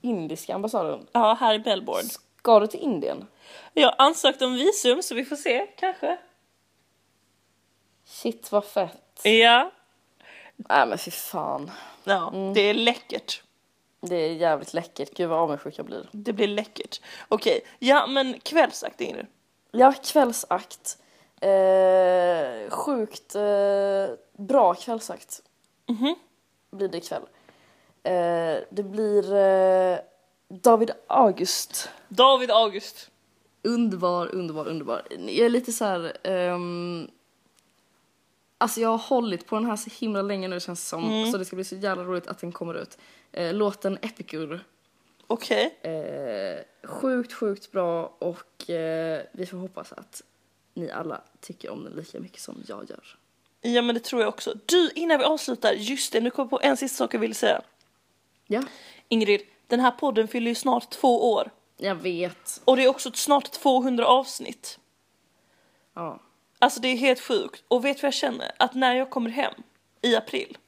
Indiska 0.00 0.54
ambassaden. 0.54 1.06
Ja, 1.12 1.36
här 1.40 1.54
i 1.54 1.58
Melbourne. 1.58 2.08
Ska 2.38 2.60
du 2.60 2.66
till 2.66 2.80
Indien? 2.80 3.26
Jag 3.72 3.88
har 3.88 3.94
ansökt 4.06 4.42
om 4.42 4.54
visum 4.54 5.02
så 5.02 5.14
vi 5.14 5.24
får 5.24 5.36
se, 5.36 5.66
kanske. 5.76 6.18
Shit 8.04 8.52
vad 8.52 8.64
fett. 8.64 9.20
Ja. 9.22 9.70
Nej 10.56 10.86
men 10.86 10.98
fy 10.98 11.10
fan. 11.10 11.70
Ja, 12.04 12.32
det 12.54 12.60
är 12.60 12.74
läckert. 12.74 13.42
Det 14.08 14.16
är 14.16 14.32
jävligt 14.32 14.74
läckert. 14.74 15.14
Gud 15.16 15.28
vad 15.28 15.38
avundsjuk 15.38 15.74
jag 15.78 15.86
blir. 15.86 16.08
Det 16.12 16.32
blir 16.32 16.48
läckert. 16.48 17.00
Okej, 17.28 17.60
ja 17.78 18.06
men 18.06 18.40
kvällsakt 18.40 19.00
Ingrid. 19.00 19.26
Ja, 19.70 19.92
kvällsakt. 20.04 20.98
Eh, 21.40 22.70
sjukt 22.70 23.34
eh, 23.34 24.16
bra 24.32 24.74
kvällsakt. 24.74 25.42
Mhm. 25.88 26.14
Blir 26.70 26.88
det 26.88 26.98
ikväll. 26.98 27.22
Eh, 28.02 28.62
det 28.70 28.82
blir 28.82 29.34
eh, 29.34 29.98
David 30.48 30.90
August. 31.06 31.90
David 32.08 32.50
August. 32.50 33.10
Underbar, 33.62 34.34
underbar, 34.34 34.68
underbar. 34.68 35.02
Jag 35.10 35.46
är 35.46 35.48
lite 35.50 35.72
så 35.72 35.84
här... 35.84 36.16
ehm, 36.22 37.10
alltså 38.64 38.80
jag 38.80 38.88
har 38.88 38.98
hållit 38.98 39.46
på 39.46 39.56
den 39.56 39.64
här 39.64 39.76
så 39.76 39.90
himla 39.90 40.22
länge 40.22 40.48
nu 40.48 40.60
känns 40.60 40.80
det 40.80 40.86
som. 40.86 41.32
Så 41.32 41.38
det 41.38 41.44
ska 41.44 41.56
bli 41.56 41.64
så 41.64 41.76
jävla 41.76 42.04
roligt 42.04 42.26
att 42.26 42.38
den 42.38 42.52
kommer 42.52 42.74
ut. 42.74 42.98
Eh, 43.32 43.54
låten 43.54 43.98
Epicure. 44.02 44.60
Okej. 45.26 45.78
Eh, 45.82 46.88
sjukt, 46.88 47.32
sjukt 47.32 47.72
bra 47.72 48.16
och 48.18 48.70
eh, 48.70 49.22
vi 49.32 49.46
får 49.46 49.56
hoppas 49.56 49.92
att 49.92 50.22
ni 50.74 50.90
alla 50.90 51.20
tycker 51.40 51.70
om 51.70 51.84
den 51.84 51.92
lika 51.92 52.20
mycket 52.20 52.40
som 52.40 52.62
jag 52.66 52.90
gör. 52.90 53.16
Ja 53.60 53.82
men 53.82 53.94
det 53.94 54.00
tror 54.00 54.22
jag 54.22 54.28
också. 54.28 54.54
Du, 54.66 54.90
innan 54.94 55.18
vi 55.18 55.24
avslutar, 55.24 55.72
just 55.72 56.12
det, 56.12 56.20
nu 56.20 56.30
kom 56.30 56.42
jag 56.42 56.50
på 56.50 56.60
en 56.62 56.76
sista 56.76 56.96
sak 57.04 57.14
jag 57.14 57.20
vill 57.20 57.34
säga. 57.34 57.62
Ja. 58.46 58.62
Ingrid, 59.08 59.40
den 59.66 59.80
här 59.80 59.90
podden 59.90 60.28
fyller 60.28 60.48
ju 60.48 60.54
snart 60.54 60.90
två 60.90 61.32
år. 61.32 61.50
Jag 61.76 61.94
vet. 61.94 62.62
Och 62.64 62.76
det 62.76 62.84
är 62.84 62.88
också 62.88 63.12
snart 63.14 63.50
200 63.50 64.06
avsnitt. 64.06 64.78
Ja. 65.94 66.20
Alltså 66.64 66.80
det 66.80 66.88
är 66.88 66.96
helt 66.96 67.20
sjukt. 67.20 67.64
Och 67.68 67.84
vet 67.84 67.96
du 67.96 68.00
vad 68.00 68.06
jag 68.06 68.14
känner? 68.14 68.50
Att 68.56 68.74
när 68.74 68.94
jag 68.94 69.10
kommer 69.10 69.30
hem 69.30 69.54
i 70.02 70.16
april, 70.16 70.58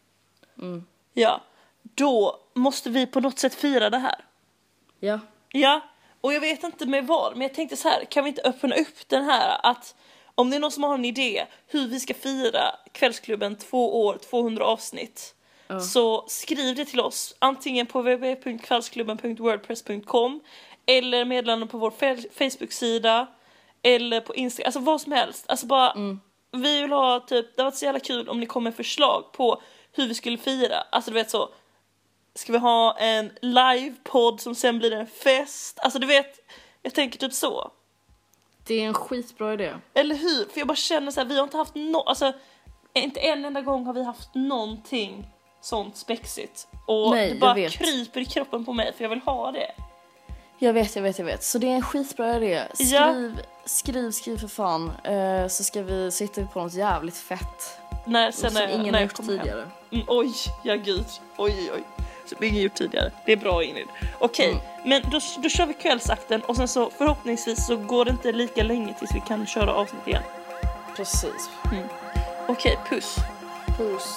ja, 1.14 1.40
då 1.82 2.40
måste 2.54 2.90
vi 2.90 3.06
på 3.06 3.20
något 3.20 3.38
sätt 3.38 3.54
fira 3.54 3.90
det 3.90 3.98
här. 3.98 4.24
Ja. 5.00 5.20
Ja, 5.48 5.80
och 6.20 6.34
jag 6.34 6.40
vet 6.40 6.62
inte 6.62 6.86
med 6.86 7.06
vad, 7.06 7.32
men 7.32 7.42
jag 7.42 7.54
tänkte 7.54 7.76
så 7.76 7.88
här, 7.88 8.04
kan 8.04 8.24
vi 8.24 8.30
inte 8.30 8.42
öppna 8.42 8.76
upp 8.76 9.08
den 9.08 9.24
här 9.24 9.60
att 9.62 9.94
om 10.34 10.50
det 10.50 10.56
är 10.56 10.60
någon 10.60 10.70
som 10.70 10.82
har 10.82 10.94
en 10.94 11.04
idé 11.04 11.46
hur 11.66 11.88
vi 11.88 12.00
ska 12.00 12.14
fira 12.14 12.74
Kvällsklubben 12.92 13.56
två 13.56 14.06
år, 14.06 14.18
200 14.30 14.64
avsnitt, 14.64 15.34
så 15.92 16.24
skriv 16.28 16.76
det 16.76 16.84
till 16.84 17.00
oss 17.00 17.36
antingen 17.38 17.86
på 17.86 17.98
www.kvällsklubben.wordpress.com 17.98 20.40
eller 20.86 21.24
meddelande 21.24 21.66
på 21.66 21.78
vår 21.78 21.90
Facebook-sida 22.30 23.26
eller 23.94 24.20
på 24.20 24.34
Instagram, 24.34 24.66
alltså 24.66 24.80
vad 24.80 25.00
som 25.00 25.12
helst. 25.12 25.44
Alltså 25.48 25.66
bara, 25.66 25.94
vi 26.52 26.82
vill 26.82 26.92
ha 26.92 27.20
typ, 27.20 27.56
det 27.56 27.62
varit 27.62 27.76
så 27.76 27.84
jävla 27.84 28.00
kul 28.00 28.28
om 28.28 28.40
ni 28.40 28.46
kommer 28.46 28.70
med 28.70 28.76
förslag 28.76 29.32
på 29.32 29.62
hur 29.92 30.08
vi 30.08 30.14
skulle 30.14 30.38
fira. 30.38 30.76
Alltså 30.90 31.10
du 31.10 31.14
vet 31.14 31.30
så, 31.30 31.48
Ska 32.36 32.52
vi 32.52 32.58
ha 32.58 32.98
en 32.98 33.32
livepodd 33.40 34.40
som 34.40 34.54
sen 34.54 34.78
blir 34.78 34.92
en 34.92 35.06
fest? 35.06 35.78
Alltså 35.82 35.98
du 35.98 36.06
vet, 36.06 36.38
jag 36.82 36.94
tänker 36.94 37.18
typ 37.18 37.32
så. 37.32 37.70
Det 38.66 38.74
är 38.74 38.86
en 38.86 38.94
skitbra 38.94 39.52
idé. 39.52 39.74
Eller 39.94 40.14
hur? 40.14 40.52
För 40.52 40.58
jag 40.58 40.66
bara 40.66 40.76
känner 40.76 41.10
så 41.10 41.20
här, 41.20 41.26
vi 41.26 41.36
har 41.36 41.44
inte 41.44 41.56
haft 41.56 41.74
no, 41.74 41.96
alltså 41.96 42.32
inte 42.94 43.20
en 43.20 43.44
enda 43.44 43.60
gång 43.60 43.86
har 43.86 43.92
vi 43.92 44.04
haft 44.04 44.34
någonting 44.34 45.26
sånt 45.60 45.96
spexigt. 45.96 46.68
Och 46.86 47.10
Nej, 47.10 47.30
det 47.30 47.40
bara 47.40 47.68
kryper 47.68 48.20
i 48.20 48.24
kroppen 48.24 48.64
på 48.64 48.72
mig 48.72 48.92
för 48.92 49.04
jag 49.04 49.08
vill 49.08 49.20
ha 49.20 49.52
det. 49.52 49.72
Jag 50.58 50.72
vet, 50.72 50.96
jag 50.96 51.02
vet, 51.02 51.18
jag 51.18 51.26
vet. 51.26 51.44
Så 51.44 51.58
det 51.58 51.66
är 51.66 51.74
en 51.74 51.82
skitbra 51.82 52.36
idé. 52.36 52.62
Skriv, 52.74 52.92
Ja. 52.92 53.30
Skriv, 53.66 54.10
skriv 54.10 54.38
för 54.38 54.48
fan. 54.48 54.92
Eh, 55.04 55.48
så 55.48 55.64
ska 55.64 55.82
vi, 55.82 56.10
så 56.10 56.24
hittar 56.24 56.42
vi 56.42 56.48
på 56.48 56.62
något 56.62 56.74
jävligt 56.74 57.16
fett. 57.16 57.78
när, 58.04 58.30
sen 58.30 58.50
Som 58.50 58.62
ingen 58.62 58.92
när 58.92 59.02
gjort 59.02 59.14
tidigare. 59.26 59.64
Mm, 59.90 60.04
oj, 60.08 60.32
ja 60.62 60.74
gud. 60.74 61.06
Oj, 61.36 61.70
oj. 61.74 61.82
Som 62.26 62.44
ingen 62.44 62.62
gjort 62.62 62.74
tidigare. 62.74 63.10
Det 63.26 63.32
är 63.32 63.36
bra 63.36 63.64
Ingrid. 63.64 63.86
Okej, 64.18 64.50
Mm. 64.50 64.60
men 64.84 65.10
då, 65.10 65.20
då 65.42 65.48
kör 65.48 65.66
vi 65.66 65.74
kvällsakten 65.74 66.42
och 66.42 66.56
sen 66.56 66.68
så 66.68 66.90
förhoppningsvis 66.98 67.66
så 67.66 67.76
går 67.76 68.04
det 68.04 68.10
inte 68.10 68.32
lika 68.32 68.62
länge 68.62 68.94
tills 68.98 69.14
vi 69.14 69.20
kan 69.20 69.46
köra 69.46 69.72
avsnitt 69.74 70.06
igen. 70.08 70.22
Precis. 70.96 71.50
Okej, 72.48 72.78
puss. 72.88 73.16
Puss. 73.78 74.16